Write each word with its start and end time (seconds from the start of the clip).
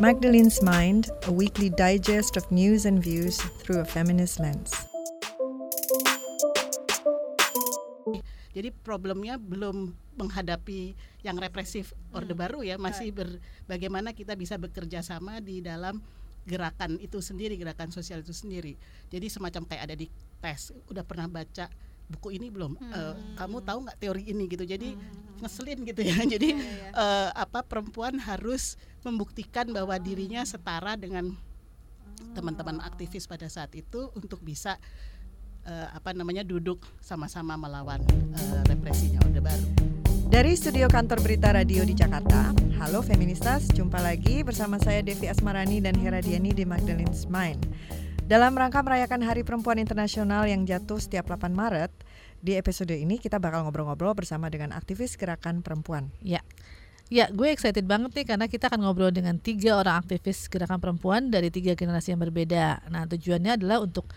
Magdalene's 0.00 0.64
Mind, 0.64 1.12
a 1.28 1.32
weekly 1.32 1.68
digest 1.68 2.40
of 2.40 2.48
news 2.48 2.88
and 2.88 3.04
views 3.04 3.36
through 3.60 3.84
a 3.84 3.86
feminist 3.86 4.40
lens. 4.40 4.72
Jadi 8.56 8.72
problemnya 8.80 9.36
belum 9.36 9.92
menghadapi 10.16 10.96
yang 11.20 11.36
represif 11.36 11.92
Orde 12.16 12.32
Baru 12.32 12.64
ya, 12.64 12.80
masih 12.80 13.12
ber, 13.12 13.28
bagaimana 13.68 14.16
kita 14.16 14.40
bisa 14.40 14.56
bekerja 14.56 15.04
sama 15.04 15.44
di 15.44 15.60
dalam 15.60 16.00
gerakan 16.48 16.96
itu 16.96 17.20
sendiri, 17.20 17.60
gerakan 17.60 17.92
sosial 17.92 18.24
itu 18.24 18.32
sendiri. 18.32 18.80
Jadi 19.12 19.28
semacam 19.28 19.68
kayak 19.68 19.82
ada 19.92 19.96
di 20.00 20.08
tes, 20.40 20.72
udah 20.88 21.04
pernah 21.04 21.28
baca 21.28 21.68
buku 22.12 22.36
ini 22.36 22.52
belum? 22.52 22.76
Eh, 22.78 23.14
kamu 23.40 23.64
tahu 23.64 23.78
nggak 23.88 23.98
teori 23.98 24.22
ini 24.28 24.44
gitu? 24.46 24.68
Jadi 24.68 24.94
ngeselin 25.42 25.82
gitu 25.82 26.00
ya. 26.04 26.16
Jadi 26.38 26.54
eh, 26.92 27.30
apa 27.34 27.64
perempuan 27.66 28.20
harus 28.22 28.76
membuktikan 29.02 29.66
bahwa 29.74 29.98
dirinya 29.98 30.46
setara 30.46 30.94
dengan 30.94 31.34
teman-teman 32.32 32.78
aktivis 32.80 33.26
pada 33.26 33.50
saat 33.50 33.74
itu 33.74 34.08
untuk 34.14 34.38
bisa 34.40 34.78
eh, 35.66 35.88
apa 35.90 36.14
namanya 36.14 36.46
duduk 36.46 36.82
sama-sama 37.02 37.58
melawan 37.58 38.00
eh, 38.38 38.62
represinya 38.70 39.18
Orde 39.26 39.42
Baru. 39.42 39.68
Dari 40.32 40.56
studio 40.56 40.88
kantor 40.88 41.20
berita 41.20 41.52
radio 41.52 41.84
di 41.84 41.92
Jakarta, 41.92 42.56
halo 42.80 43.04
feministas, 43.04 43.68
jumpa 43.68 44.00
lagi 44.00 44.40
bersama 44.40 44.80
saya 44.80 45.04
Devi 45.04 45.28
Asmarani 45.28 45.84
dan 45.84 45.92
Hera 45.92 46.24
Diani 46.24 46.56
di 46.56 46.64
Magdalene's 46.64 47.28
Mind. 47.28 47.60
Dalam 48.24 48.56
rangka 48.56 48.80
merayakan 48.80 49.20
Hari 49.28 49.44
Perempuan 49.44 49.76
Internasional 49.76 50.48
yang 50.48 50.64
jatuh 50.64 50.96
setiap 50.96 51.28
8 51.28 51.52
Maret, 51.52 51.92
di 52.42 52.58
episode 52.58 52.90
ini 52.90 53.22
kita 53.22 53.38
bakal 53.38 53.62
ngobrol-ngobrol 53.62 54.18
bersama 54.18 54.50
dengan 54.50 54.74
aktivis 54.74 55.14
gerakan 55.14 55.62
perempuan. 55.62 56.10
Ya. 56.20 56.42
Ya, 57.12 57.28
gue 57.28 57.52
excited 57.54 57.84
banget 57.86 58.10
nih 58.16 58.26
karena 58.34 58.46
kita 58.50 58.72
akan 58.72 58.82
ngobrol 58.82 59.12
dengan 59.14 59.38
tiga 59.38 59.78
orang 59.78 60.00
aktivis 60.02 60.48
gerakan 60.50 60.80
perempuan 60.80 61.30
dari 61.30 61.52
tiga 61.52 61.76
generasi 61.76 62.16
yang 62.16 62.20
berbeda. 62.24 62.82
Nah, 62.88 63.04
tujuannya 63.06 63.60
adalah 63.60 63.84
untuk 63.84 64.10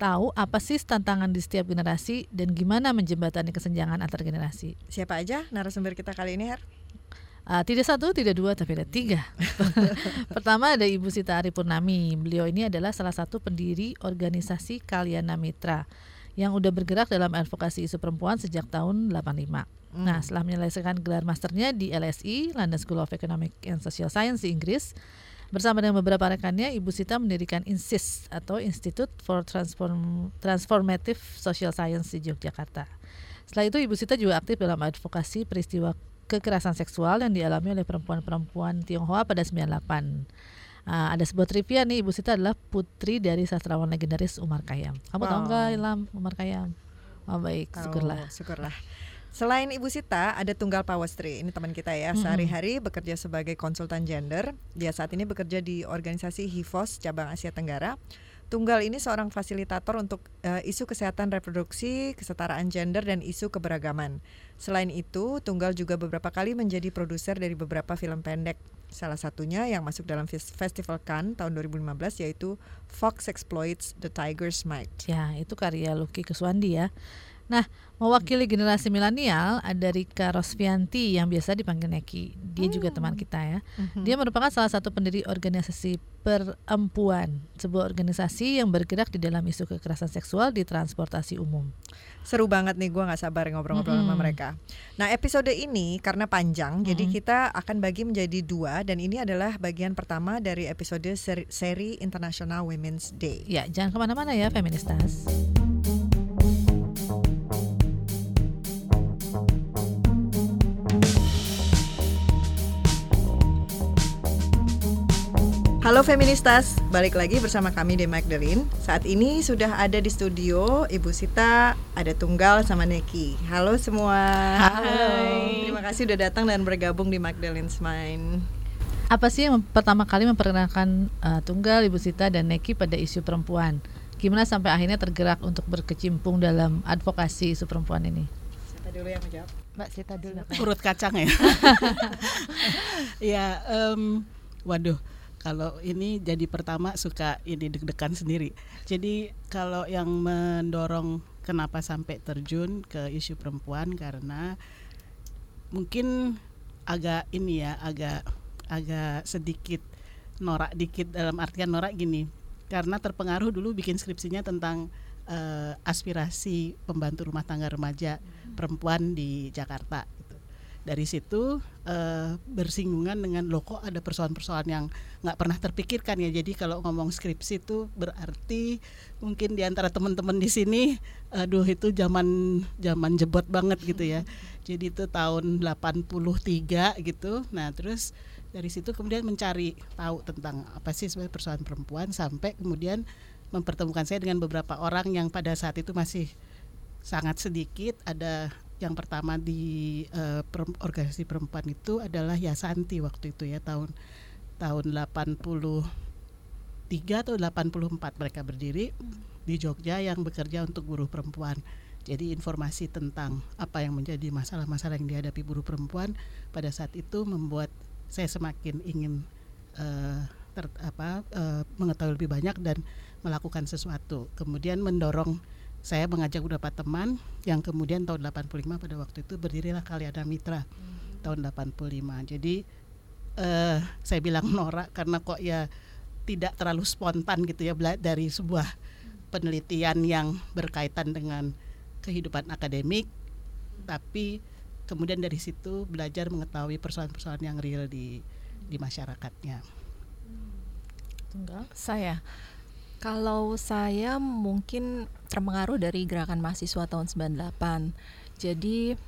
tahu 0.00 0.32
apa 0.32 0.56
sih 0.58 0.80
tantangan 0.80 1.28
di 1.28 1.44
setiap 1.44 1.68
generasi 1.68 2.24
dan 2.32 2.56
gimana 2.56 2.96
menjembatani 2.96 3.52
kesenjangan 3.52 4.00
antar 4.00 4.24
generasi. 4.24 4.80
Siapa 4.88 5.20
aja 5.20 5.44
narasumber 5.52 5.92
kita 5.92 6.16
kali 6.16 6.40
ini, 6.40 6.48
Her? 6.48 6.64
Uh, 7.48 7.64
tidak 7.64 7.84
satu, 7.84 8.16
tidak 8.16 8.36
dua, 8.36 8.56
tapi 8.56 8.76
ada 8.76 8.88
tiga. 8.88 9.24
Pertama 10.32 10.76
ada 10.76 10.84
Ibu 10.84 11.08
Sita 11.12 11.40
Ari 11.40 11.52
Purnami. 11.52 12.16
Beliau 12.16 12.48
ini 12.48 12.68
adalah 12.68 12.92
salah 12.96 13.12
satu 13.12 13.40
pendiri 13.40 13.96
organisasi 14.00 14.84
Kalyana 14.84 15.36
Mitra 15.36 15.84
yang 16.38 16.54
udah 16.54 16.70
bergerak 16.70 17.10
dalam 17.10 17.34
advokasi 17.34 17.82
isu 17.82 17.98
perempuan 17.98 18.38
sejak 18.38 18.70
tahun 18.70 19.10
85. 19.10 19.66
Nah, 19.98 20.22
setelah 20.22 20.46
menyelesaikan 20.46 21.02
gelar 21.02 21.26
masternya 21.26 21.74
di 21.74 21.90
LSI, 21.90 22.54
London 22.54 22.78
School 22.78 23.02
of 23.02 23.10
Economic 23.10 23.50
and 23.66 23.82
Social 23.82 24.06
Science 24.06 24.46
di 24.46 24.54
Inggris, 24.54 24.94
bersama 25.50 25.82
dengan 25.82 25.98
beberapa 25.98 26.30
rekannya, 26.30 26.70
Ibu 26.78 26.94
Sita 26.94 27.18
mendirikan 27.18 27.66
INSIS 27.66 28.30
atau 28.30 28.62
Institute 28.62 29.10
for 29.18 29.42
Transform 29.42 30.30
Transformative 30.38 31.18
Social 31.18 31.74
Science 31.74 32.14
di 32.14 32.30
Yogyakarta. 32.30 32.86
Setelah 33.42 33.66
itu, 33.66 33.82
Ibu 33.82 33.98
Sita 33.98 34.14
juga 34.14 34.38
aktif 34.38 34.62
dalam 34.62 34.78
advokasi 34.78 35.42
peristiwa 35.42 35.98
kekerasan 36.30 36.78
seksual 36.78 37.24
yang 37.26 37.34
dialami 37.34 37.74
oleh 37.74 37.82
perempuan-perempuan 37.82 38.86
Tionghoa 38.86 39.26
pada 39.26 39.42
98. 39.42 40.28
Ah, 40.88 41.12
ada 41.12 41.20
sebuah 41.20 41.44
trivia 41.44 41.84
nih, 41.84 42.00
Ibu 42.00 42.16
Sita 42.16 42.32
adalah 42.32 42.56
putri 42.56 43.20
dari 43.20 43.44
sastrawan 43.44 43.92
legendaris 43.92 44.40
Umar 44.40 44.64
Khayyam. 44.64 44.96
Kamu 45.12 45.24
tahu 45.28 45.40
Wow. 45.44 45.46
nggak 45.46 45.66
Ilham 45.76 46.00
Umar 46.16 46.32
Khayyam? 46.32 46.72
Oh 47.28 47.36
baik, 47.36 47.68
Tahu, 47.76 47.84
syukurlah. 47.92 48.20
Syukurlah. 48.32 48.74
Selain 49.28 49.68
Ibu 49.68 49.92
Sita, 49.92 50.32
ada 50.32 50.56
Tunggal 50.56 50.88
Pawastri. 50.88 51.44
Ini 51.44 51.52
teman 51.52 51.76
kita 51.76 51.92
ya. 51.92 52.16
Sehari-hari 52.16 52.80
bekerja 52.80 53.12
sebagai 53.20 53.52
konsultan 53.60 54.08
gender. 54.08 54.56
Dia 54.72 54.88
saat 54.96 55.12
ini 55.12 55.28
bekerja 55.28 55.60
di 55.60 55.84
organisasi 55.84 56.48
HIVOS 56.48 57.04
cabang 57.04 57.28
Asia 57.28 57.52
Tenggara. 57.52 58.00
Tunggal 58.48 58.80
ini 58.80 58.96
seorang 58.96 59.28
fasilitator 59.28 60.00
untuk 60.00 60.24
eh, 60.40 60.64
isu 60.64 60.88
kesehatan 60.88 61.28
reproduksi, 61.28 62.16
kesetaraan 62.16 62.72
gender 62.72 63.04
dan 63.04 63.20
isu 63.20 63.52
keberagaman. 63.52 64.24
Selain 64.56 64.88
itu, 64.88 65.44
Tunggal 65.44 65.76
juga 65.76 66.00
beberapa 66.00 66.32
kali 66.32 66.56
menjadi 66.56 66.88
produser 66.88 67.36
dari 67.36 67.52
beberapa 67.52 67.92
film 68.00 68.24
pendek. 68.24 68.56
Salah 68.88 69.20
satunya 69.20 69.68
yang 69.68 69.84
masuk 69.84 70.08
dalam 70.08 70.24
fes- 70.24 70.50
Festival 70.50 70.98
Cannes 71.00 71.36
tahun 71.36 71.52
2015 71.54 72.24
yaitu 72.24 72.56
Fox 72.88 73.28
Exploits 73.28 73.92
the 74.00 74.08
Tiger's 74.08 74.64
Might. 74.64 74.90
Ya, 75.04 75.36
itu 75.36 75.52
karya 75.52 75.92
Lucky 75.92 76.24
Kuswandi 76.24 76.80
ya. 76.80 76.88
Nah, 77.48 77.64
mewakili 77.96 78.44
generasi 78.44 78.92
milenial 78.92 79.64
ada 79.64 79.88
Rika 79.88 80.36
Rosvianti 80.36 81.16
yang 81.16 81.32
biasa 81.32 81.56
dipanggil 81.56 81.88
Neki. 81.88 82.36
Dia 82.36 82.68
juga 82.68 82.92
teman 82.92 83.16
kita 83.16 83.40
ya. 83.40 83.58
Dia 84.04 84.20
merupakan 84.20 84.52
salah 84.52 84.68
satu 84.68 84.92
pendiri 84.92 85.24
organisasi 85.24 85.96
Perempuan, 86.20 87.40
sebuah 87.56 87.88
organisasi 87.88 88.60
yang 88.60 88.68
bergerak 88.68 89.08
di 89.08 89.16
dalam 89.16 89.40
isu 89.40 89.64
kekerasan 89.64 90.12
seksual 90.12 90.52
di 90.52 90.60
transportasi 90.60 91.40
umum. 91.40 91.72
Seru 92.28 92.44
banget 92.44 92.76
nih, 92.76 92.92
gue 92.92 93.00
nggak 93.00 93.24
sabar 93.24 93.48
ngobrol-ngobrol 93.48 94.04
sama 94.04 94.12
Mm-mm. 94.12 94.20
mereka. 94.20 94.52
Nah 95.00 95.08
episode 95.08 95.48
ini 95.48 95.96
karena 95.96 96.28
panjang, 96.28 96.84
jadi 96.84 97.08
Mm-mm. 97.08 97.16
kita 97.16 97.48
akan 97.56 97.80
bagi 97.80 98.04
menjadi 98.04 98.44
dua 98.44 98.84
dan 98.84 99.00
ini 99.00 99.16
adalah 99.16 99.56
bagian 99.56 99.96
pertama 99.96 100.36
dari 100.36 100.68
episode 100.68 101.08
seri, 101.16 101.48
seri 101.48 101.96
International 102.04 102.68
Women's 102.68 103.16
Day. 103.16 103.48
Ya, 103.48 103.64
jangan 103.64 103.96
ke 103.96 103.98
mana-mana 104.04 104.36
ya, 104.36 104.52
feministas. 104.52 105.24
Halo 115.88 116.04
feministas, 116.04 116.76
balik 116.92 117.16
lagi 117.16 117.40
bersama 117.40 117.72
kami 117.72 117.96
di 117.96 118.04
Magdalene. 118.04 118.60
Saat 118.76 119.08
ini 119.08 119.40
sudah 119.40 119.80
ada 119.80 119.96
di 119.96 120.12
studio 120.12 120.84
Ibu 120.84 121.08
Sita, 121.16 121.80
ada 121.96 122.12
Tunggal 122.12 122.60
sama 122.68 122.84
Neki. 122.84 123.40
Halo 123.48 123.72
semua. 123.80 124.20
Hai. 124.68 125.64
Terima 125.64 125.80
kasih 125.80 126.04
udah 126.04 126.28
datang 126.28 126.44
dan 126.44 126.60
bergabung 126.60 127.08
di 127.08 127.16
Magdalene's 127.16 127.80
Mind. 127.80 128.44
Apa 129.08 129.32
sih 129.32 129.48
yang 129.48 129.64
pertama 129.64 130.04
kali 130.04 130.28
memperkenalkan 130.28 131.08
uh, 131.24 131.40
Tunggal, 131.40 131.88
Ibu 131.88 131.96
Sita, 131.96 132.28
dan 132.28 132.52
Neki 132.52 132.76
pada 132.76 133.00
isu 133.00 133.24
perempuan? 133.24 133.80
Gimana 134.20 134.44
sampai 134.44 134.76
akhirnya 134.76 135.00
tergerak 135.00 135.40
untuk 135.40 135.64
berkecimpung 135.72 136.36
dalam 136.36 136.84
advokasi 136.84 137.56
isu 137.56 137.64
perempuan 137.64 138.04
ini? 138.04 138.28
Sita 138.76 138.92
dulu 138.92 139.08
yang 139.08 139.24
menjawab. 139.24 139.48
Mbak 139.80 139.88
Sita 139.88 140.20
dulu. 140.20 140.44
urut 140.52 140.80
kacang 140.84 141.16
ya. 141.16 141.32
ya, 143.32 143.64
em, 143.72 144.20
waduh, 144.68 145.00
kalau 145.38 145.78
ini 145.86 146.18
jadi 146.18 146.44
pertama 146.50 146.98
suka 146.98 147.38
ini 147.46 147.70
deg-degan 147.70 148.10
sendiri. 148.10 148.50
Jadi 148.84 149.30
kalau 149.46 149.86
yang 149.86 150.10
mendorong 150.10 151.22
kenapa 151.46 151.78
sampai 151.78 152.18
terjun 152.18 152.82
ke 152.82 153.06
isu 153.14 153.38
perempuan 153.38 153.94
karena 153.94 154.58
mungkin 155.70 156.36
agak 156.84 157.30
ini 157.30 157.62
ya, 157.62 157.78
agak 157.78 158.26
agak 158.68 159.24
sedikit 159.24 159.80
norak 160.42 160.74
dikit 160.74 161.14
dalam 161.14 161.38
artian 161.38 161.70
norak 161.70 161.94
gini. 161.94 162.26
Karena 162.68 163.00
terpengaruh 163.00 163.54
dulu 163.54 163.72
bikin 163.72 163.96
skripsinya 163.96 164.42
tentang 164.44 164.90
eh, 165.30 165.72
aspirasi 165.86 166.76
pembantu 166.84 167.30
rumah 167.30 167.46
tangga 167.46 167.70
remaja 167.70 168.18
perempuan 168.58 169.14
di 169.14 169.54
Jakarta. 169.54 170.17
Dari 170.86 171.04
situ 171.04 171.60
eh, 171.84 172.38
bersinggungan 172.48 173.18
dengan 173.20 173.44
loh 173.50 173.60
kok 173.60 173.84
ada 173.84 174.00
persoalan-persoalan 174.00 174.68
yang 174.68 174.84
nggak 175.20 175.36
pernah 175.36 175.56
terpikirkan 175.58 176.16
ya. 176.22 176.30
Jadi 176.32 176.56
kalau 176.56 176.80
ngomong 176.80 177.12
skripsi 177.12 177.60
itu 177.60 177.90
berarti 177.98 178.80
mungkin 179.20 179.58
di 179.58 179.62
antara 179.66 179.92
teman-teman 179.92 180.38
di 180.38 180.48
sini 180.48 180.96
aduh 181.28 181.66
itu 181.66 181.92
zaman 181.92 182.60
zaman 182.80 183.20
jebot 183.20 183.44
banget 183.46 183.78
gitu 183.84 184.04
ya. 184.04 184.20
Jadi 184.64 184.92
itu 184.92 185.04
tahun 185.08 185.60
83 185.64 187.00
gitu. 187.00 187.32
Nah, 187.52 187.72
terus 187.72 188.12
dari 188.48 188.72
situ 188.72 188.96
kemudian 188.96 189.24
mencari 189.24 189.76
tahu 189.96 190.24
tentang 190.24 190.64
apa 190.72 190.90
sih 190.96 191.08
sebenarnya 191.08 191.32
persoalan 191.32 191.64
perempuan 191.64 192.08
sampai 192.12 192.56
kemudian 192.56 193.04
mempertemukan 193.52 194.04
saya 194.04 194.20
dengan 194.20 194.40
beberapa 194.40 194.76
orang 194.80 195.12
yang 195.12 195.28
pada 195.32 195.52
saat 195.56 195.76
itu 195.80 195.92
masih 195.96 196.28
sangat 197.00 197.40
sedikit 197.40 197.96
ada 198.04 198.52
yang 198.78 198.94
pertama 198.94 199.34
di 199.38 200.04
eh, 200.14 200.42
perem- 200.46 200.78
organisasi 200.78 201.26
perempuan 201.26 201.66
itu 201.66 201.98
adalah 201.98 202.38
Yasanti 202.38 203.02
waktu 203.02 203.34
itu 203.34 203.50
ya 203.50 203.58
tahun 203.58 203.90
tahun 204.58 204.84
83 204.94 205.86
atau 207.22 207.34
84 207.34 208.20
mereka 208.22 208.40
berdiri 208.46 208.94
di 209.48 209.54
Jogja 209.56 209.98
yang 210.02 210.22
bekerja 210.22 210.66
untuk 210.66 210.84
buruh 210.86 211.08
perempuan. 211.10 211.58
Jadi 212.06 212.32
informasi 212.32 212.88
tentang 212.88 213.44
apa 213.60 213.84
yang 213.84 213.92
menjadi 213.92 214.32
masalah-masalah 214.32 214.96
yang 214.96 215.08
dihadapi 215.10 215.44
buruh 215.44 215.66
perempuan 215.66 216.16
pada 216.54 216.72
saat 216.72 216.94
itu 216.96 217.26
membuat 217.26 217.68
saya 218.08 218.30
semakin 218.30 218.80
ingin 218.86 219.26
eh, 219.76 220.22
ter- 220.56 220.80
apa, 220.80 221.22
eh, 221.34 221.62
mengetahui 221.76 222.16
lebih 222.16 222.30
banyak 222.30 222.56
dan 222.62 222.80
melakukan 223.26 223.66
sesuatu. 223.66 224.30
Kemudian 224.38 224.80
mendorong 224.80 225.38
saya 225.88 226.04
mengajak 226.04 226.44
beberapa 226.44 226.68
teman 226.68 227.16
yang 227.48 227.64
kemudian 227.64 228.04
tahun 228.04 228.20
85 228.28 228.76
pada 228.76 228.94
waktu 229.00 229.24
itu 229.24 229.40
berdirilah 229.40 229.80
Kalyana 229.80 230.20
Mitra 230.28 230.68
tahun 231.24 231.48
85. 231.48 232.28
Jadi 232.28 232.60
uh, 233.40 233.80
saya 234.04 234.20
bilang 234.20 234.52
norak 234.52 234.92
karena 234.92 235.16
kok 235.24 235.40
ya 235.40 235.64
tidak 236.28 236.52
terlalu 236.60 236.84
spontan 236.84 237.40
gitu 237.48 237.64
ya 237.64 237.72
dari 237.96 238.28
sebuah 238.28 238.68
penelitian 239.32 240.04
yang 240.04 240.36
berkaitan 240.52 241.16
dengan 241.16 241.56
kehidupan 242.04 242.52
akademik 242.52 243.08
tapi 243.88 244.44
kemudian 244.84 245.24
dari 245.24 245.40
situ 245.40 245.88
belajar 245.88 246.28
mengetahui 246.28 246.76
persoalan-persoalan 246.76 247.40
yang 247.40 247.56
real 247.56 247.88
di 247.88 248.20
di 248.68 248.76
masyarakatnya. 248.76 249.64
Tunggal. 251.32 251.64
Saya 251.72 252.20
kalau 252.98 253.54
saya 253.54 254.18
mungkin 254.18 255.06
terpengaruh 255.30 255.78
dari 255.78 256.02
gerakan 256.02 256.42
mahasiswa 256.42 256.90
tahun 256.90 257.06
98. 257.06 257.94
Jadi 258.38 258.98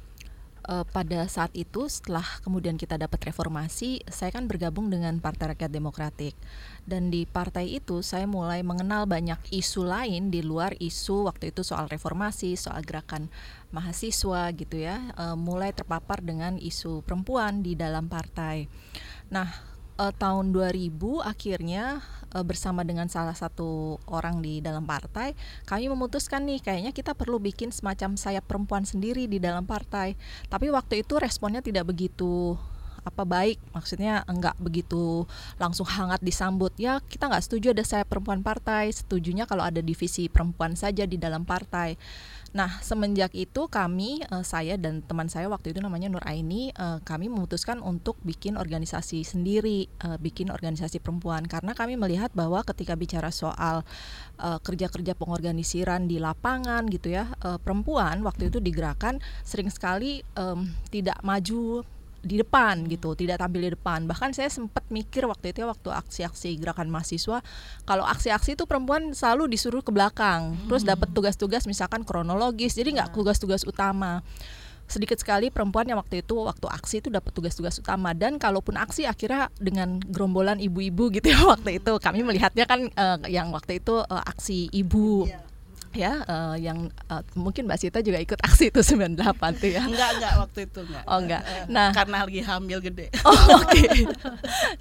uh, 0.71 0.87
pada 0.87 1.27
saat 1.27 1.51
itu 1.59 1.91
setelah 1.91 2.25
kemudian 2.47 2.79
kita 2.79 2.95
dapat 2.95 3.19
reformasi, 3.27 4.07
saya 4.07 4.31
kan 4.31 4.47
bergabung 4.47 4.95
dengan 4.95 5.19
Partai 5.19 5.55
Rakyat 5.55 5.71
Demokratik. 5.75 6.35
Dan 6.87 7.11
di 7.11 7.27
partai 7.27 7.79
itu 7.79 8.03
saya 8.07 8.31
mulai 8.31 8.63
mengenal 8.63 9.11
banyak 9.11 9.39
isu 9.51 9.87
lain 9.87 10.31
di 10.31 10.43
luar 10.47 10.79
isu 10.79 11.27
waktu 11.27 11.51
itu 11.51 11.67
soal 11.67 11.91
reformasi, 11.91 12.55
soal 12.55 12.87
gerakan 12.87 13.27
mahasiswa 13.75 14.55
gitu 14.55 14.79
ya. 14.79 15.11
Uh, 15.19 15.35
mulai 15.35 15.75
terpapar 15.75 16.23
dengan 16.23 16.63
isu 16.63 17.03
perempuan 17.03 17.67
di 17.67 17.75
dalam 17.75 18.07
partai. 18.07 18.71
Nah, 19.31 19.70
uh, 20.01 20.13
tahun 20.17 20.57
2000 20.57 20.97
akhirnya 21.21 22.01
uh, 22.33 22.45
bersama 22.45 22.81
dengan 22.81 23.13
salah 23.13 23.37
satu 23.37 24.01
orang 24.09 24.41
di 24.41 24.65
dalam 24.65 24.89
partai 24.89 25.37
kami 25.69 25.93
memutuskan 25.93 26.49
nih 26.49 26.65
kayaknya 26.65 26.93
kita 26.97 27.13
perlu 27.13 27.37
bikin 27.37 27.69
semacam 27.69 28.17
sayap 28.17 28.49
perempuan 28.49 28.89
sendiri 28.89 29.29
di 29.29 29.37
dalam 29.37 29.69
partai. 29.69 30.17
Tapi 30.49 30.73
waktu 30.73 31.05
itu 31.05 31.21
responnya 31.21 31.61
tidak 31.61 31.93
begitu 31.93 32.57
apa 33.01 33.25
baik. 33.25 33.59
Maksudnya 33.73 34.25
enggak 34.29 34.57
begitu 34.61 35.25
langsung 35.57 35.89
hangat 35.89 36.21
disambut. 36.21 36.73
Ya 36.77 37.01
kita 37.05 37.29
nggak 37.29 37.45
setuju 37.45 37.73
ada 37.73 37.85
sayap 37.85 38.09
perempuan 38.09 38.45
partai. 38.45 38.93
Setujunya 38.93 39.45
kalau 39.49 39.65
ada 39.65 39.81
divisi 39.81 40.29
perempuan 40.29 40.77
saja 40.77 41.05
di 41.05 41.17
dalam 41.17 41.45
partai 41.45 41.97
Nah, 42.51 42.83
semenjak 42.83 43.31
itu 43.31 43.71
kami 43.71 44.27
uh, 44.27 44.43
saya 44.43 44.75
dan 44.75 45.07
teman 45.07 45.31
saya 45.31 45.47
waktu 45.47 45.71
itu 45.71 45.79
namanya 45.79 46.11
Nur 46.11 46.27
Aini 46.27 46.75
uh, 46.75 46.99
kami 47.07 47.31
memutuskan 47.31 47.79
untuk 47.79 48.19
bikin 48.27 48.59
organisasi 48.59 49.23
sendiri, 49.23 49.87
uh, 50.03 50.19
bikin 50.19 50.51
organisasi 50.51 50.99
perempuan. 50.99 51.47
Karena 51.47 51.79
kami 51.79 51.95
melihat 51.95 52.35
bahwa 52.35 52.67
ketika 52.67 52.99
bicara 52.99 53.31
soal 53.31 53.87
kerja-kerja 54.41 55.13
pengorganisiran 55.21 56.09
di 56.09 56.17
lapangan 56.17 56.89
gitu 56.89 57.13
ya, 57.13 57.29
perempuan 57.61 58.25
waktu 58.25 58.49
itu 58.49 58.57
digerakkan 58.57 59.21
sering 59.45 59.69
sekali 59.69 60.25
um, 60.33 60.65
tidak 60.89 61.21
maju 61.21 61.85
di 62.21 62.37
depan 62.41 62.85
gitu, 62.89 63.17
tidak 63.17 63.41
tampil 63.41 63.65
di 63.65 63.71
depan. 63.73 64.05
Bahkan 64.05 64.37
saya 64.37 64.53
sempat 64.53 64.85
mikir 64.93 65.25
waktu 65.25 65.57
itu 65.57 65.65
ya, 65.65 65.69
waktu 65.73 65.89
aksi-aksi 65.89 66.61
gerakan 66.61 66.93
mahasiswa, 66.93 67.41
kalau 67.89 68.05
aksi-aksi 68.05 68.55
itu 68.55 68.65
perempuan 68.69 69.17
selalu 69.17 69.49
disuruh 69.49 69.81
ke 69.81 69.89
belakang, 69.89 70.55
hmm. 70.55 70.69
terus 70.69 70.85
dapat 70.85 71.09
tugas-tugas 71.17 71.65
misalkan 71.65 72.05
kronologis, 72.05 72.77
jadi 72.77 72.93
nggak 72.93 73.11
iya. 73.13 73.17
tugas-tugas 73.17 73.65
utama. 73.65 74.21
Sedikit 74.91 75.23
sekali 75.23 75.55
perempuan 75.55 75.87
yang 75.87 76.03
waktu 76.03 76.27
itu 76.27 76.35
waktu 76.35 76.67
aksi 76.67 76.99
itu 76.99 77.09
dapat 77.15 77.31
tugas-tugas 77.31 77.79
utama 77.79 78.11
dan 78.11 78.43
kalaupun 78.43 78.75
aksi 78.75 79.07
akhirnya 79.07 79.47
dengan 79.55 80.03
gerombolan 80.03 80.59
ibu-ibu 80.59 81.15
gitu 81.15 81.31
ya 81.31 81.47
waktu 81.55 81.79
itu 81.79 81.95
kami 82.03 82.27
melihatnya 82.27 82.67
kan 82.67 82.91
uh, 82.99 83.23
yang 83.31 83.55
waktu 83.55 83.79
itu 83.79 84.03
uh, 84.03 84.23
aksi 84.27 84.67
ibu. 84.75 85.31
Yeah 85.31 85.50
ya 85.91 86.23
uh, 86.23 86.55
yang 86.55 86.87
uh, 87.11 87.23
mungkin 87.35 87.67
Mbak 87.67 87.79
Sita 87.83 87.99
juga 87.99 88.23
ikut 88.23 88.39
aksi 88.39 88.71
itu 88.71 88.79
98 88.79 89.19
tuh 89.59 89.71
ya. 89.75 89.83
Enggak 89.83 90.11
enggak 90.19 90.33
waktu 90.39 90.61
itu 90.71 90.81
enggak. 90.87 91.05
Oh 91.11 91.19
enggak. 91.19 91.43
Eh, 91.43 91.65
nah, 91.67 91.91
karena 91.91 92.17
lagi 92.23 92.43
hamil 92.47 92.79
gede. 92.79 93.07
Oh 93.31 93.63
oke. 93.63 93.69
Okay. 93.71 94.07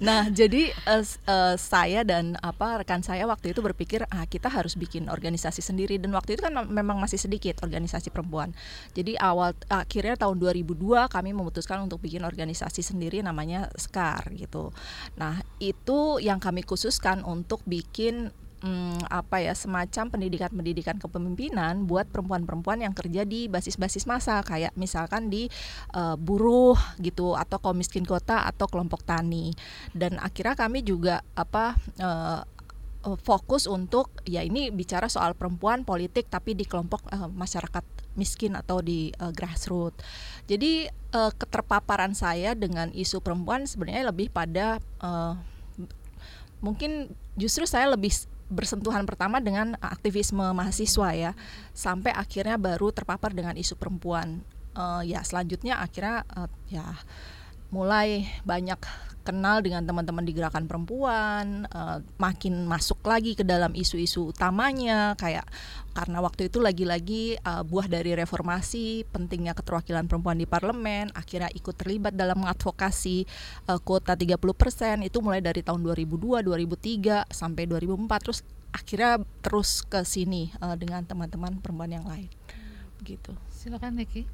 nah, 0.02 0.26
jadi 0.26 0.74
uh, 0.86 1.04
uh, 1.26 1.54
saya 1.54 2.02
dan 2.02 2.34
apa 2.40 2.82
rekan 2.82 3.02
saya 3.02 3.26
waktu 3.28 3.54
itu 3.54 3.60
berpikir 3.62 4.06
ah 4.10 4.26
kita 4.26 4.50
harus 4.50 4.74
bikin 4.74 5.06
organisasi 5.06 5.62
sendiri 5.62 5.98
dan 5.98 6.10
waktu 6.14 6.34
itu 6.34 6.42
kan 6.42 6.54
memang 6.66 6.98
masih 6.98 7.18
sedikit 7.18 7.62
organisasi 7.62 8.10
perempuan. 8.10 8.50
Jadi 8.94 9.14
awal 9.18 9.54
akhirnya 9.70 10.18
tahun 10.18 10.38
2002 10.38 11.10
kami 11.10 11.30
memutuskan 11.36 11.84
untuk 11.84 12.02
bikin 12.02 12.26
organisasi 12.26 12.82
sendiri 12.82 13.22
namanya 13.22 13.70
SKAR 13.76 14.30
gitu. 14.34 14.74
Nah, 15.18 15.42
itu 15.62 16.18
yang 16.18 16.42
kami 16.42 16.64
khususkan 16.64 17.22
untuk 17.22 17.60
bikin 17.66 18.32
hmm, 18.62 19.08
apa 19.08 19.42
ya 19.42 19.52
semacam 19.56 20.12
pendidikan-pendidikan 20.12 20.96
kepemimpinan 21.00 21.84
buat 21.84 22.08
perempuan-perempuan 22.08 22.84
yang 22.84 22.94
kerja 22.94 23.24
di 23.24 23.48
basis-basis 23.48 24.04
masa 24.04 24.40
kayak 24.44 24.72
misalkan 24.76 25.28
di 25.32 25.48
uh, 25.96 26.16
buruh 26.16 26.76
gitu 27.00 27.36
atau 27.36 27.58
kaum 27.60 27.76
miskin 27.76 28.04
kota 28.04 28.44
atau 28.46 28.68
kelompok 28.68 29.04
tani 29.04 29.52
dan 29.96 30.20
akhirnya 30.20 30.56
kami 30.56 30.84
juga 30.84 31.24
apa 31.34 31.76
uh, 32.00 32.44
fokus 33.00 33.64
untuk 33.64 34.12
ya 34.28 34.44
ini 34.44 34.68
bicara 34.68 35.08
soal 35.08 35.32
perempuan 35.32 35.88
politik 35.88 36.28
tapi 36.28 36.52
di 36.52 36.68
kelompok 36.68 37.00
uh, 37.08 37.32
masyarakat 37.32 37.84
miskin 38.18 38.52
atau 38.52 38.84
di 38.84 39.08
uh, 39.16 39.32
grassroots. 39.32 40.04
Jadi 40.44 40.84
uh, 41.16 41.32
keterpaparan 41.32 42.12
saya 42.12 42.52
dengan 42.52 42.92
isu 42.92 43.24
perempuan 43.24 43.64
sebenarnya 43.64 44.12
lebih 44.12 44.28
pada 44.28 44.84
uh, 45.00 45.32
mungkin 46.60 47.08
justru 47.40 47.64
saya 47.64 47.88
lebih 47.88 48.12
bersentuhan 48.50 49.06
pertama 49.06 49.38
dengan 49.38 49.78
aktivisme 49.78 50.42
mahasiswa 50.52 51.08
ya. 51.14 51.32
Sampai 51.72 52.10
akhirnya 52.10 52.58
baru 52.58 52.90
terpapar 52.90 53.30
dengan 53.32 53.54
isu 53.54 53.78
perempuan. 53.78 54.42
Uh, 54.74 55.02
ya 55.02 55.22
selanjutnya 55.26 55.82
akhirnya 55.82 56.22
uh, 56.30 56.50
ya 56.70 56.86
mulai 57.70 58.26
banyak 58.46 58.78
kenal 59.22 59.60
dengan 59.60 59.84
teman-teman 59.84 60.24
di 60.24 60.32
gerakan 60.32 60.64
perempuan, 60.64 61.68
uh, 61.70 62.00
makin 62.16 62.64
masuk 62.64 63.00
lagi 63.04 63.36
ke 63.36 63.44
dalam 63.44 63.72
isu-isu 63.76 64.32
utamanya 64.32 65.14
kayak 65.20 65.44
karena 65.90 66.22
waktu 66.22 66.46
itu 66.46 66.62
lagi-lagi 66.62 67.36
uh, 67.42 67.66
buah 67.66 67.90
dari 67.90 68.14
reformasi 68.14 69.04
pentingnya 69.10 69.52
keterwakilan 69.58 70.06
perempuan 70.06 70.38
di 70.38 70.46
parlemen, 70.46 71.10
akhirnya 71.12 71.50
ikut 71.50 71.74
terlibat 71.74 72.14
dalam 72.14 72.46
mengadvokasi 72.46 73.26
uh, 73.68 73.78
kuota 73.82 74.14
30% 74.14 74.38
itu 75.02 75.18
mulai 75.18 75.42
dari 75.42 75.60
tahun 75.66 75.82
2002, 75.82 76.46
2003 76.46 77.26
sampai 77.28 77.62
2004 77.66 78.24
terus 78.24 78.40
akhirnya 78.70 79.18
terus 79.42 79.82
ke 79.82 80.00
sini 80.06 80.54
uh, 80.62 80.78
dengan 80.78 81.02
teman-teman 81.02 81.58
perempuan 81.58 81.90
yang 81.90 82.06
lain. 82.06 82.30
Begitu. 83.02 83.34
Silakan 83.60 83.92
Niki. 83.92 84.24